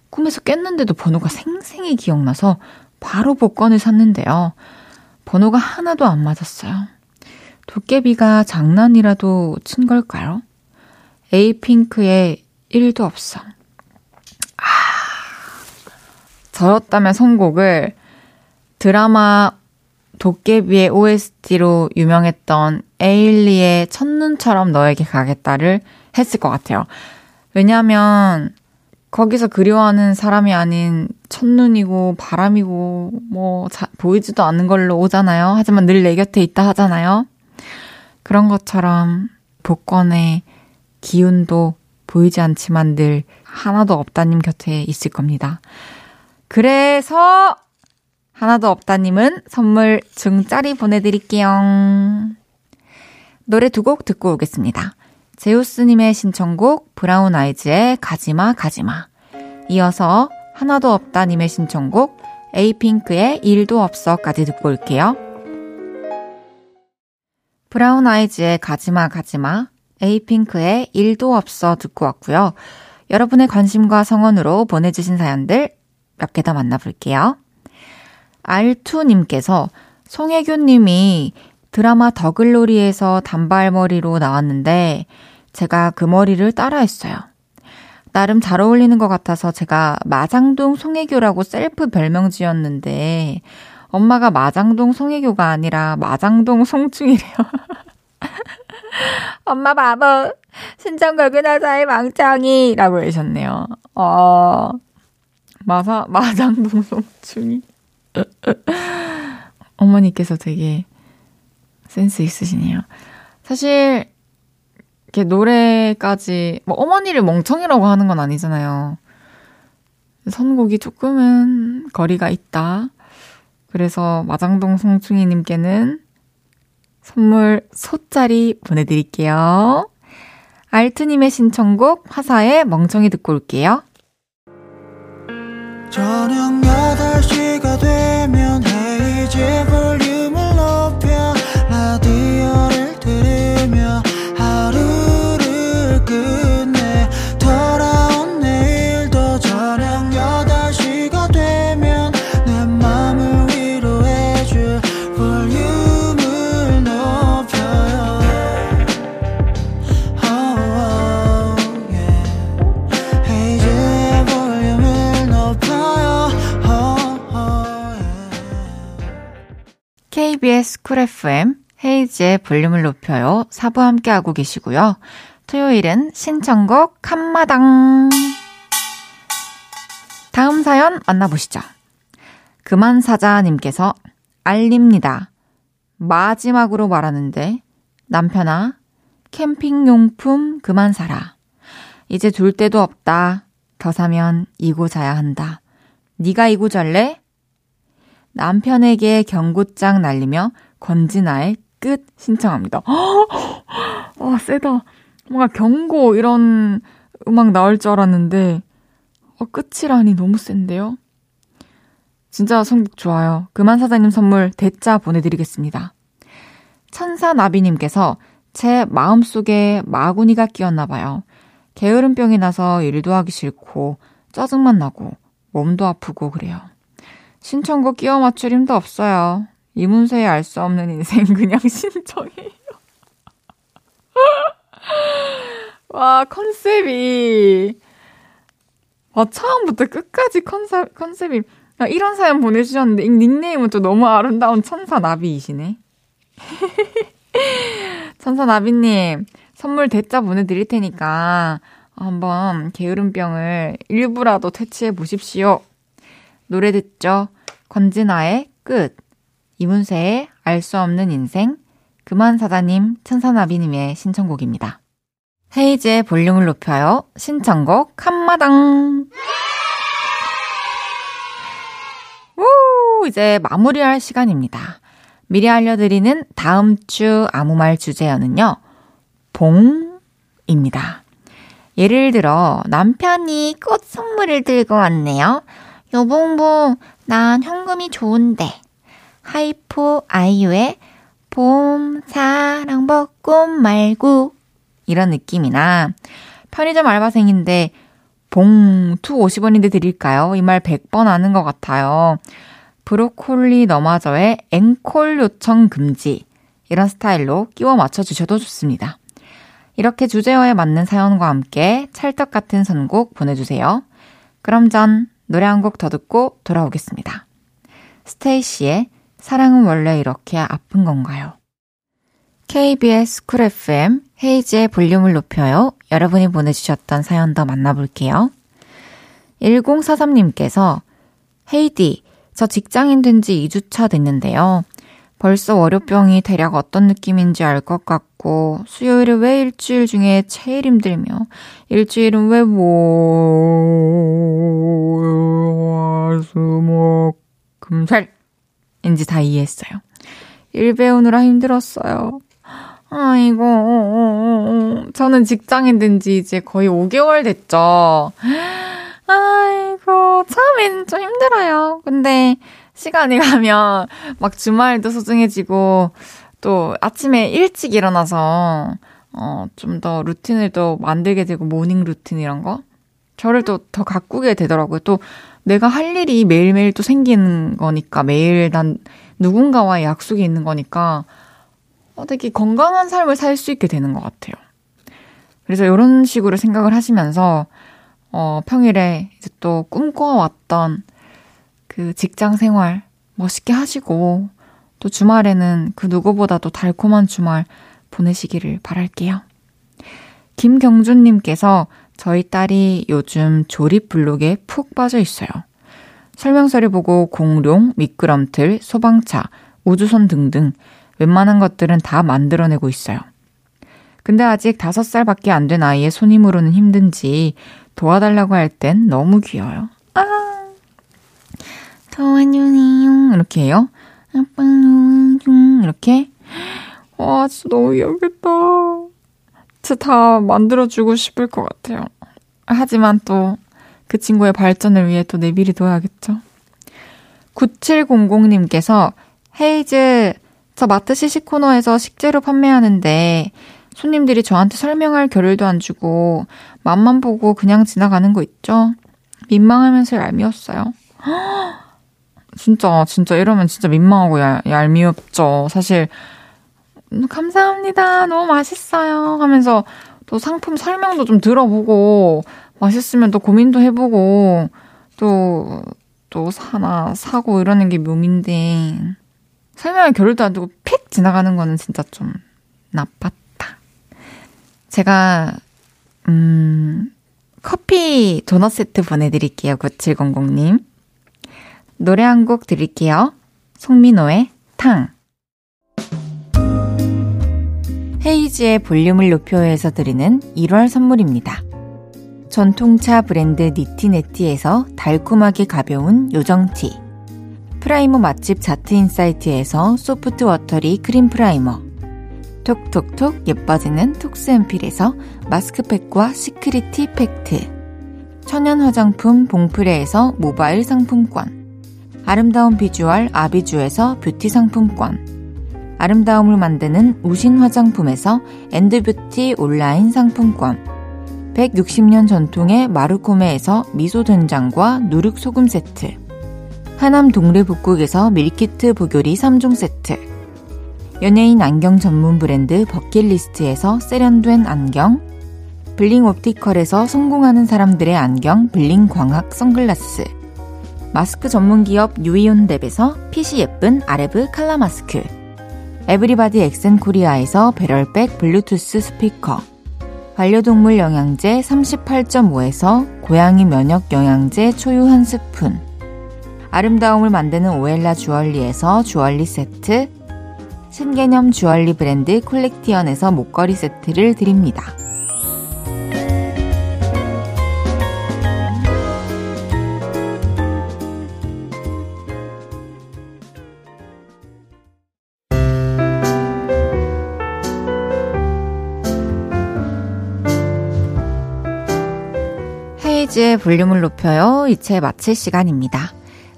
꿈에서 0.09 0.41
깼는데도 0.41 0.93
번호가 0.93 1.29
생생히 1.29 1.95
기억나서 1.95 2.57
바로 2.99 3.35
복권을 3.35 3.79
샀는데요. 3.79 4.53
번호가 5.25 5.57
하나도 5.57 6.05
안 6.05 6.23
맞았어요. 6.23 6.87
도깨비가 7.67 8.43
장난이라도 8.43 9.57
친 9.63 9.85
걸까요? 9.85 10.41
에이핑크의 11.31 12.43
1도 12.71 13.01
없어. 13.01 13.39
아, 14.57 14.63
저였다면 16.51 17.13
선곡을 17.13 17.95
드라마 18.79 19.51
도깨비의 20.17 20.89
OST로 20.89 21.89
유명했던 21.95 22.81
에일리의 22.99 23.87
첫눈처럼 23.87 24.71
너에게 24.71 25.03
가겠다를 25.03 25.81
했을 26.17 26.39
것 26.39 26.49
같아요. 26.49 26.85
왜냐면, 27.53 28.53
거기서 29.11 29.47
그리워하는 29.47 30.13
사람이 30.13 30.53
아닌 30.53 31.07
첫눈이고 31.29 32.15
바람이고 32.17 33.11
뭐 33.31 33.67
자, 33.69 33.87
보이지도 33.97 34.43
않는 34.43 34.67
걸로 34.67 34.99
오잖아요. 34.99 35.53
하지만 35.55 35.85
늘 35.85 36.03
내 36.03 36.15
곁에 36.15 36.41
있다 36.43 36.67
하잖아요. 36.69 37.25
그런 38.23 38.47
것처럼 38.49 39.29
복권에 39.63 40.43
기운도 41.01 41.75
보이지 42.07 42.41
않지만 42.41 42.95
늘 42.95 43.23
하나도 43.43 43.93
없다님 43.95 44.39
곁에 44.39 44.83
있을 44.83 45.11
겁니다. 45.11 45.61
그래서 46.47 47.55
하나도 48.33 48.69
없다님은 48.69 49.41
선물 49.49 50.01
중짜리 50.15 50.73
보내드릴게요. 50.73 52.29
노래 53.45 53.69
두 53.69 53.81
곡 53.83 54.05
듣고 54.05 54.33
오겠습니다. 54.33 54.93
제우스님의 55.39 56.13
신청곡 56.13 56.95
브라운 56.95 57.33
아이즈의 57.33 57.97
가지마 58.01 58.53
가지마 58.53 59.07
이어서 59.69 60.29
하나도 60.53 60.91
없다님의 60.91 61.47
신청곡 61.47 62.21
에이핑크의 62.53 63.39
일도 63.43 63.81
없어까지 63.81 64.43
듣고 64.43 64.67
올게요. 64.67 65.15
브라운 67.69 68.05
아이즈의 68.05 68.57
가지마 68.57 69.07
가지마 69.07 69.67
에이핑크의 70.01 70.89
일도 70.91 71.33
없어 71.33 71.77
듣고 71.77 72.03
왔고요. 72.03 72.51
여러분의 73.09 73.47
관심과 73.47 74.03
성원으로 74.03 74.65
보내주신 74.65 75.17
사연들 75.17 75.69
몇 76.17 76.33
개 76.33 76.41
더 76.41 76.53
만나볼게요. 76.53 77.37
알투님께서 78.43 79.69
송혜교님이 80.05 81.31
드라마 81.71 82.09
더글로리에서 82.09 83.21
단발머리로 83.21 84.19
나왔는데 84.19 85.05
제가 85.53 85.91
그 85.91 86.05
머리를 86.05 86.51
따라했어요. 86.51 87.15
나름 88.11 88.41
잘 88.41 88.59
어울리는 88.61 88.97
것 88.97 89.07
같아서 89.07 89.51
제가 89.51 89.97
마장동 90.05 90.75
송혜교라고 90.75 91.43
셀프 91.43 91.89
별명 91.89 92.29
지었는데 92.29 93.41
엄마가 93.89 94.31
마장동 94.31 94.93
송혜교가 94.93 95.49
아니라 95.49 95.95
마장동 95.97 96.65
송충이래요. 96.65 97.33
엄마 99.45 99.73
바보. 99.73 100.33
신청 100.77 101.15
걸고 101.15 101.41
나서의 101.41 101.85
망창이. 101.85 102.75
라고 102.75 103.01
하셨네요. 103.01 103.67
어, 103.95 104.71
마사, 105.65 106.05
마장동 106.09 106.81
송충이. 106.81 107.61
어머니께서 109.77 110.35
되게 110.35 110.85
센스 111.87 112.21
있으시네요. 112.21 112.81
사실, 113.43 114.09
이렇게 115.09 115.23
노래까지, 115.23 116.61
뭐, 116.65 116.75
어머니를 116.77 117.23
멍청이라고 117.23 117.85
하는 117.87 118.07
건 118.07 118.19
아니잖아요. 118.19 118.97
선곡이 120.29 120.77
조금은 120.77 121.87
거리가 121.93 122.29
있다. 122.29 122.89
그래서 123.71 124.23
마장동 124.27 124.77
송충이님께는 124.77 125.99
선물 127.01 127.67
소짜리 127.71 128.59
보내드릴게요. 128.63 129.89
알트님의 130.69 131.31
신청곡 131.31 132.05
화사의 132.07 132.65
멍청이 132.65 133.09
듣고 133.09 133.33
올게요. 133.33 133.81
저녁 135.89 136.51
8시가 136.61 137.79
되면 137.79 138.63
헤이즈 138.63 139.65
볼륨 139.65 140.18
KBS 170.39 170.81
쿨 170.83 170.99
FM 170.99 171.55
헤이즈의 171.83 172.37
볼륨을 172.39 172.81
높여요. 172.81 173.43
4부 173.49 173.79
함께하고 173.81 174.31
계시고요. 174.31 174.97
토요일은 175.47 176.11
신청곡 176.13 177.11
한마당. 177.11 178.09
다음 180.31 180.63
사연 180.63 180.99
만나보시죠. 181.05 181.59
그만사자님께서 182.63 183.93
알립니다. 184.45 185.31
마지막으로 185.97 186.87
말하는데 186.87 187.61
남편아 188.07 188.77
캠핑용품 189.31 190.61
그만 190.61 190.93
사라. 190.93 191.35
이제 192.07 192.31
둘 192.31 192.53
데도 192.53 192.81
없다. 192.81 193.45
더 193.77 193.91
사면 193.91 194.45
이고 194.57 194.87
자야 194.87 195.17
한다. 195.17 195.59
네가 196.15 196.47
이고 196.47 196.69
잘래? 196.69 197.19
남편에게 198.33 199.23
경고장 199.23 200.01
날리며 200.01 200.51
권진아의 200.79 201.57
끝 201.79 202.05
신청합니다. 202.17 202.81
와, 204.17 204.37
세다. 204.39 204.83
뭔가 205.29 205.47
경고 205.47 206.15
이런 206.15 206.81
음악 207.27 207.51
나올 207.51 207.77
줄 207.77 207.91
알았는데, 207.91 208.61
어, 209.39 209.45
끝이라니 209.45 210.15
너무 210.15 210.37
센데요? 210.37 210.97
진짜 212.31 212.63
선곡 212.63 212.97
좋아요. 212.97 213.47
그만 213.53 213.79
사장님 213.79 214.09
선물 214.11 214.51
대짜 214.51 214.97
보내드리겠습니다. 214.97 215.93
천사나비님께서 216.91 218.17
제 218.53 218.85
마음속에 218.85 219.81
마구니가 219.85 220.47
끼었나봐요. 220.47 221.23
게으름병이 221.75 222.37
나서 222.37 222.83
일도 222.83 223.13
하기 223.13 223.31
싫고, 223.31 223.97
짜증만 224.31 224.77
나고, 224.77 225.13
몸도 225.51 225.85
아프고 225.85 226.29
그래요. 226.31 226.59
신청곡 227.41 227.97
끼워 227.97 228.19
맞출 228.19 228.51
힘도 228.51 228.73
없어요. 228.73 229.47
이문세의 229.75 230.27
알 230.27 230.43
수 230.43 230.61
없는 230.61 230.89
인생 230.89 231.23
그냥 231.33 231.59
신청해요. 231.59 232.49
와, 235.89 236.25
컨셉이. 236.25 237.79
와, 239.13 239.25
처음부터 239.25 239.85
끝까지 239.85 240.41
컨셉, 240.41 240.93
컨셉이. 240.93 241.41
야, 241.81 241.87
이런 241.87 242.15
사연 242.15 242.41
보내주셨는데, 242.41 243.03
이 243.05 243.09
닉네임은 243.09 243.69
또 243.69 243.79
너무 243.79 244.05
아름다운 244.05 244.61
천사 244.61 244.99
나비이시네. 244.99 245.77
천사 248.19 248.45
나비님, 248.45 249.25
선물 249.55 249.89
대짜 249.89 250.21
보내드릴 250.21 250.65
테니까, 250.65 251.61
한번 251.95 252.71
게으름병을 252.71 253.77
일부라도 253.87 254.51
퇴치해 254.51 254.91
보십시오. 254.91 255.61
노래 256.49 256.71
듣죠. 256.71 257.27
권진아의 257.69 258.49
끝, 258.63 258.97
이문세의 259.59 260.29
알 260.43 260.61
수 260.63 260.79
없는 260.79 261.11
인생, 261.11 261.57
그만사다님, 262.05 262.95
천사나비님의 263.03 263.95
신청곡입니다. 263.95 264.81
헤이즈의 265.55 266.03
볼륨을 266.03 266.45
높여요. 266.45 267.03
신청곡 267.15 268.05
한마당. 268.05 269.05
우, 272.37 273.07
이제 273.07 273.39
마무리할 273.43 273.99
시간입니다. 273.99 274.79
미리 275.27 275.47
알려드리는 275.49 276.23
다음 276.35 276.77
주 276.87 277.27
아무 277.31 277.55
말 277.55 277.77
주제어는요. 277.77 278.57
봉입니다. 279.33 281.03
예를 281.77 282.11
들어 282.11 282.63
남편이 282.65 283.55
꽃 283.63 283.83
선물을 283.85 284.43
들고 284.43 284.73
왔네요. 284.73 285.43
여봉봉, 285.93 286.75
난 287.05 287.43
현금이 287.43 287.89
좋은데. 287.89 288.45
하이포 289.21 290.03
아이유의 290.07 290.77
봄, 291.29 292.01
사랑, 292.05 292.87
벚꽃 292.87 293.49
말고. 293.49 294.33
이런 294.85 295.09
느낌이나, 295.11 295.89
편의점 296.51 296.87
알바생인데, 296.87 297.71
봉투 298.29 299.15
50원인데 299.15 299.71
드릴까요? 299.71 300.35
이 300.35 300.41
말 300.41 300.59
100번 300.59 301.05
하는 301.05 301.33
것 301.33 301.43
같아요. 301.43 302.17
브로콜리 302.85 303.65
너마저의 303.65 304.37
앵콜 304.51 305.19
요청 305.19 305.69
금지. 305.69 306.25
이런 306.69 306.87
스타일로 306.87 307.47
끼워 307.55 307.75
맞춰주셔도 307.75 308.37
좋습니다. 308.37 308.97
이렇게 309.75 310.07
주제어에 310.07 310.53
맞는 310.53 310.85
사연과 310.85 311.27
함께 311.27 311.87
찰떡 311.93 312.29
같은 312.31 312.63
선곡 312.63 313.13
보내주세요. 313.15 313.83
그럼 314.41 314.69
전 314.69 315.07
노래 315.29 315.45
한 315.45 315.61
곡 315.61 315.77
더 315.77 315.89
듣고 315.89 316.39
돌아오겠습니다. 316.43 317.27
스테이씨의 318.05 318.89
사랑은 319.19 319.65
원래 319.65 319.99
이렇게 319.99 320.37
아픈 320.39 320.85
건가요? 320.85 321.33
KBS 322.47 323.25
쿨 323.27 323.41
FM 323.41 324.01
헤이즈의 324.23 324.69
볼륨을 324.69 325.13
높여요. 325.13 325.73
여러분이 325.91 326.29
보내주셨던 326.29 327.03
사연 327.03 327.35
더 327.35 327.45
만나볼게요. 327.45 328.31
1043님께서 329.41 330.81
헤이디, 331.53 332.03
저 332.33 332.47
직장인 332.47 333.01
된 333.03 333.21
지 333.21 333.47
2주차 333.47 333.89
됐는데요. 333.89 334.63
벌써 335.19 335.55
월요병이 335.55 336.21
대략 336.21 336.55
어떤 336.55 336.87
느낌인지 336.87 337.43
알 337.43 337.59
것 337.61 337.85
같고, 337.85 338.59
수요일에 338.65 339.11
왜 339.13 339.41
일주일 339.41 339.85
중에 339.85 340.23
제일 340.27 340.65
힘들며, 340.65 341.05
일주일은 341.67 342.29
왜 342.29 342.43
뭐, 344.99 346.21
수, 346.23 346.39
목, 346.39 347.21
금, 347.59 347.85
살, 347.85 348.07
인지 348.83 349.05
다 349.05 349.19
이해했어요. 349.21 349.79
일 350.53 350.73
배우느라 350.73 351.21
힘들었어요. 351.23 352.19
아이고, 352.89 354.85
저는 354.93 355.23
직장인 355.25 355.77
된 355.79 355.99
지 355.99 356.17
이제 356.17 356.39
거의 356.39 356.67
5개월 356.69 357.23
됐죠. 357.23 358.11
아이고, 359.05 360.23
처음엔 360.27 360.87
좀 360.87 361.01
힘들어요. 361.01 361.81
근데, 361.83 362.35
시간이 362.79 363.19
가면 363.19 363.87
막 364.19 364.37
주말도 364.37 364.89
소중해지고 364.89 365.91
또 366.39 366.75
아침에 366.79 367.27
일찍 367.29 367.73
일어나서 367.73 368.75
어, 369.11 369.47
좀 369.57 369.81
더 369.81 370.01
루틴을 370.03 370.51
또 370.51 370.77
만들게 370.77 371.25
되고 371.25 371.43
morning 371.43 371.83
routine 371.83 372.19
이런 372.19 372.41
거 372.41 372.61
저를 373.17 373.43
또 373.43 373.59
더 373.73 373.83
가꾸게 373.83 374.33
되더라고요. 374.33 374.79
또 374.79 374.99
내가 375.43 375.67
할 375.67 375.95
일이 375.97 376.23
매일매일 376.23 376.71
또 376.71 376.81
생기는 376.83 377.57
거니까 377.57 378.03
매일 378.03 378.49
난 378.49 378.77
누군가와의 379.19 379.83
약속이 379.83 380.23
있는 380.23 380.45
거니까 380.45 381.03
어, 381.95 382.05
되게 382.05 382.29
건강한 382.29 382.87
삶을 382.87 383.17
살 383.17 383.35
수 383.35 383.51
있게 383.51 383.67
되는 383.67 383.91
것 383.93 383.99
같아요. 384.01 384.35
그래서 385.45 385.65
이런 385.65 386.05
식으로 386.05 386.37
생각을 386.37 386.73
하시면서 386.73 387.47
어, 388.11 388.39
평일에 388.45 389.09
이제 389.17 389.29
또 389.41 389.65
꿈꿔왔던 389.69 390.83
그 391.79 391.93
직장 391.93 392.35
생활 392.35 392.81
멋있게 393.15 393.53
하시고 393.53 394.27
또 394.79 394.89
주말에는 394.89 395.71
그 395.77 395.85
누구보다도 395.85 396.49
달콤한 396.49 397.07
주말 397.07 397.45
보내시기를 397.89 398.59
바랄게요. 398.63 399.21
김경준님께서 400.35 401.67
저희 401.95 402.23
딸이 402.29 402.87
요즘 402.89 403.45
조립 403.47 403.87
블록에 403.87 404.43
푹 404.45 404.75
빠져 404.75 404.99
있어요. 404.99 405.29
설명서를 406.17 406.67
보고 406.67 407.05
공룡, 407.05 407.71
미끄럼틀, 407.77 408.59
소방차, 408.61 409.29
우주선 409.63 410.09
등등 410.09 410.51
웬만한 410.97 411.39
것들은 411.39 411.77
다 411.77 412.03
만들어내고 412.03 412.67
있어요. 412.67 412.99
근데 414.03 414.25
아직 414.25 414.57
5살밖에 414.57 415.29
안 415.29 415.47
된 415.47 415.63
아이의 415.63 415.91
손님으로는 415.91 416.51
힘든지 416.51 417.35
도와달라고 417.75 418.35
할 418.35 418.49
땐 418.49 418.87
너무 418.87 419.21
귀여워요. 419.21 419.69
아, 419.93 420.28
도와주세요. 422.03 423.13
이렇게 423.13 423.41
해요. 423.41 423.69
아빠 424.15 424.43
도와줘. 424.43 425.63
이렇게. 425.63 426.09
와, 426.97 427.27
진짜 427.27 427.49
너무 427.49 427.71
귀엽겠다. 427.73 428.29
진짜 429.61 429.75
다 429.75 430.19
만들어주고 430.19 430.95
싶을 430.95 431.27
것 431.27 431.43
같아요. 431.43 431.85
하지만 432.45 432.99
또 433.05 433.37
그 433.89 433.97
친구의 433.97 434.33
발전을 434.33 434.87
위해 434.87 435.03
또 435.03 435.17
내비를 435.17 435.55
둬야겠죠. 435.55 436.19
9700님께서 437.33 438.93
헤이즈, 439.41 440.13
저 440.55 440.67
마트 440.67 440.93
시식 440.93 441.25
코너에서 441.25 441.79
식재료 441.79 442.21
판매하는데 442.21 443.31
손님들이 443.73 444.21
저한테 444.21 444.57
설명할 444.57 445.07
겨를도 445.07 445.45
안 445.45 445.59
주고 445.59 446.27
맛만 446.61 447.01
보고 447.01 447.33
그냥 447.33 447.65
지나가는 447.65 448.13
거 448.13 448.21
있죠? 448.21 448.73
민망하면서 449.29 449.97
얄미웠어요. 449.97 450.65
진짜, 452.39 452.85
진짜 452.87 453.17
이러면 453.17 453.47
진짜 453.47 453.67
민망하고 453.67 454.21
얄, 454.21 454.41
얄미웠죠. 454.45 455.49
사실, 455.51 455.89
음, 456.93 457.05
감사합니다. 457.09 458.05
너무 458.05 458.27
맛있어요. 458.27 459.17
하면서 459.21 459.65
또 460.05 460.19
상품 460.19 460.55
설명도 460.55 461.03
좀 461.03 461.19
들어보고, 461.19 462.23
맛있으면 462.59 463.11
또 463.11 463.19
고민도 463.19 463.59
해보고, 463.59 464.49
또, 464.95 465.63
또 466.09 466.31
사나, 466.31 466.95
사고 466.95 467.41
이러는 467.41 467.67
게 467.67 467.77
묘미인데, 467.77 468.95
설명에 469.57 469.91
겨를도 469.91 470.23
안 470.23 470.31
두고 470.31 470.49
픽 470.63 470.89
지나가는 470.91 471.35
거는 471.35 471.57
진짜 471.57 471.83
좀 471.91 472.13
나빴다. 472.71 473.57
제가, 474.69 475.33
음, 476.07 476.93
커피 477.41 478.21
도넛 478.25 478.53
세트 478.53 478.83
보내드릴게요. 478.83 479.57
9700님. 479.57 480.68
노래 481.81 482.03
한 482.03 482.25
곡 482.25 482.45
드릴게요. 482.45 483.13
송민호의 483.57 484.29
탕. 484.57 484.89
헤이즈의 488.05 488.59
볼륨을 488.59 489.09
높여요에서 489.09 489.71
드리는 489.71 490.19
1월 490.35 490.67
선물입니다. 490.67 491.41
전통차 492.29 493.01
브랜드 493.01 493.53
니티네티에서 493.55 494.67
달콤하게 494.75 495.45
가벼운 495.45 496.11
요정티. 496.11 496.77
프라이머 497.61 497.97
맛집 497.97 498.41
자트인사이트에서 498.41 499.77
소프트 499.77 500.25
워터리 500.25 500.79
크림 500.79 501.07
프라이머. 501.07 501.61
톡톡톡 502.43 503.25
예뻐지는 503.25 503.93
톡스앤필에서 503.93 504.95
마스크팩과 505.29 506.11
시크릿티 506.11 506.91
팩트. 506.91 507.39
천연 508.25 508.59
화장품 508.59 509.27
봉프레에서 509.27 510.15
모바일 510.17 510.65
상품권. 510.65 511.38
아름다운 512.05 512.57
비주얼 512.57 513.09
아비주에서 513.11 513.99
뷰티 513.99 514.29
상품권. 514.29 515.19
아름다움을 515.77 516.37
만드는 516.37 516.99
우신 517.03 517.37
화장품에서 517.39 518.21
엔드뷰티 518.51 519.35
온라인 519.37 519.91
상품권. 519.91 520.59
160년 521.33 522.07
전통의 522.07 522.67
마르코메에서 522.67 523.63
미소 523.73 524.03
된장과 524.03 524.79
누룩 524.79 525.19
소금 525.19 525.47
세트. 525.47 525.93
하남 526.77 527.11
동래 527.11 527.43
북국에서 527.43 528.09
밀키트 528.11 528.73
보교리 528.73 529.13
3종 529.15 529.55
세트. 529.55 529.97
연예인 531.01 531.41
안경 531.41 531.77
전문 531.77 532.19
브랜드 532.19 532.65
버킷리스트에서 532.65 533.79
세련된 533.79 534.45
안경. 534.45 534.99
블링 535.77 536.05
옵티컬에서 536.05 536.87
성공하는 536.87 537.45
사람들의 537.45 537.95
안경 537.95 538.49
블링 538.49 538.87
광학 538.87 539.33
선글라스. 539.33 540.18
마스크 540.91 541.29
전문 541.29 541.63
기업 541.63 541.93
유이온랩에서 541.95 543.11
핏이 543.11 543.41
예쁜 543.41 543.81
아레브 543.85 544.31
칼라 544.31 544.57
마스크. 544.57 545.03
에브리바디 545.87 546.41
엑센 546.41 546.77
코리아에서 546.77 547.51
배럴백 547.51 548.17
블루투스 548.17 548.79
스피커. 548.79 549.41
반려동물 550.15 550.77
영양제 550.77 551.41
38.5에서 551.41 553.01
고양이 553.01 553.45
면역 553.45 553.91
영양제 553.91 554.53
초유 554.53 554.85
한 554.85 555.03
스푼. 555.03 555.59
아름다움을 556.51 557.11
만드는 557.11 557.59
오엘라 557.59 557.93
주얼리에서 557.93 558.83
주얼리 558.83 559.25
세트. 559.25 559.89
신개념 560.71 561.31
주얼리 561.31 561.73
브랜드 561.73 562.19
콜렉티언에서 562.21 563.11
목걸이 563.11 563.53
세트를 563.53 564.15
드립니다. 564.15 564.63
헤이즈의 583.09 583.37
볼륨을 583.37 583.81
높여요. 583.81 584.47
이제 584.47 584.79
마칠 584.79 585.15
시간입니다. 585.15 585.93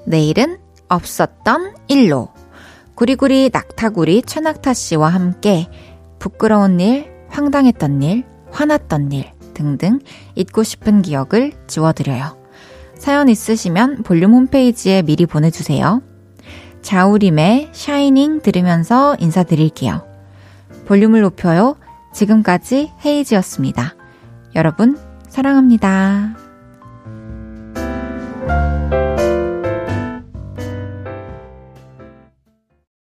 내일은 0.05 0.57
없었던 0.87 1.75
일로. 1.87 2.29
구리구리 2.95 3.49
낙타구리 3.51 4.23
최낙타 4.23 4.73
씨와 4.73 5.09
함께 5.09 5.67
부끄러운 6.19 6.79
일, 6.79 7.11
황당했던 7.29 8.01
일, 8.01 8.25
화났던 8.51 9.11
일 9.11 9.31
등등 9.53 9.99
잊고 10.35 10.63
싶은 10.63 11.01
기억을 11.01 11.53
지워드려요. 11.67 12.37
사연 12.97 13.29
있으시면 13.29 14.03
볼륨 14.03 14.33
홈페이지에 14.33 15.01
미리 15.01 15.25
보내주세요. 15.25 16.01
자우림의 16.81 17.69
샤이닝 17.73 18.41
들으면서 18.41 19.15
인사드릴게요. 19.19 20.05
볼륨을 20.85 21.21
높여요. 21.21 21.75
지금까지 22.13 22.91
헤이즈였습니다. 23.05 23.95
여러분, 24.55 24.97
사랑합니다. 25.29 26.40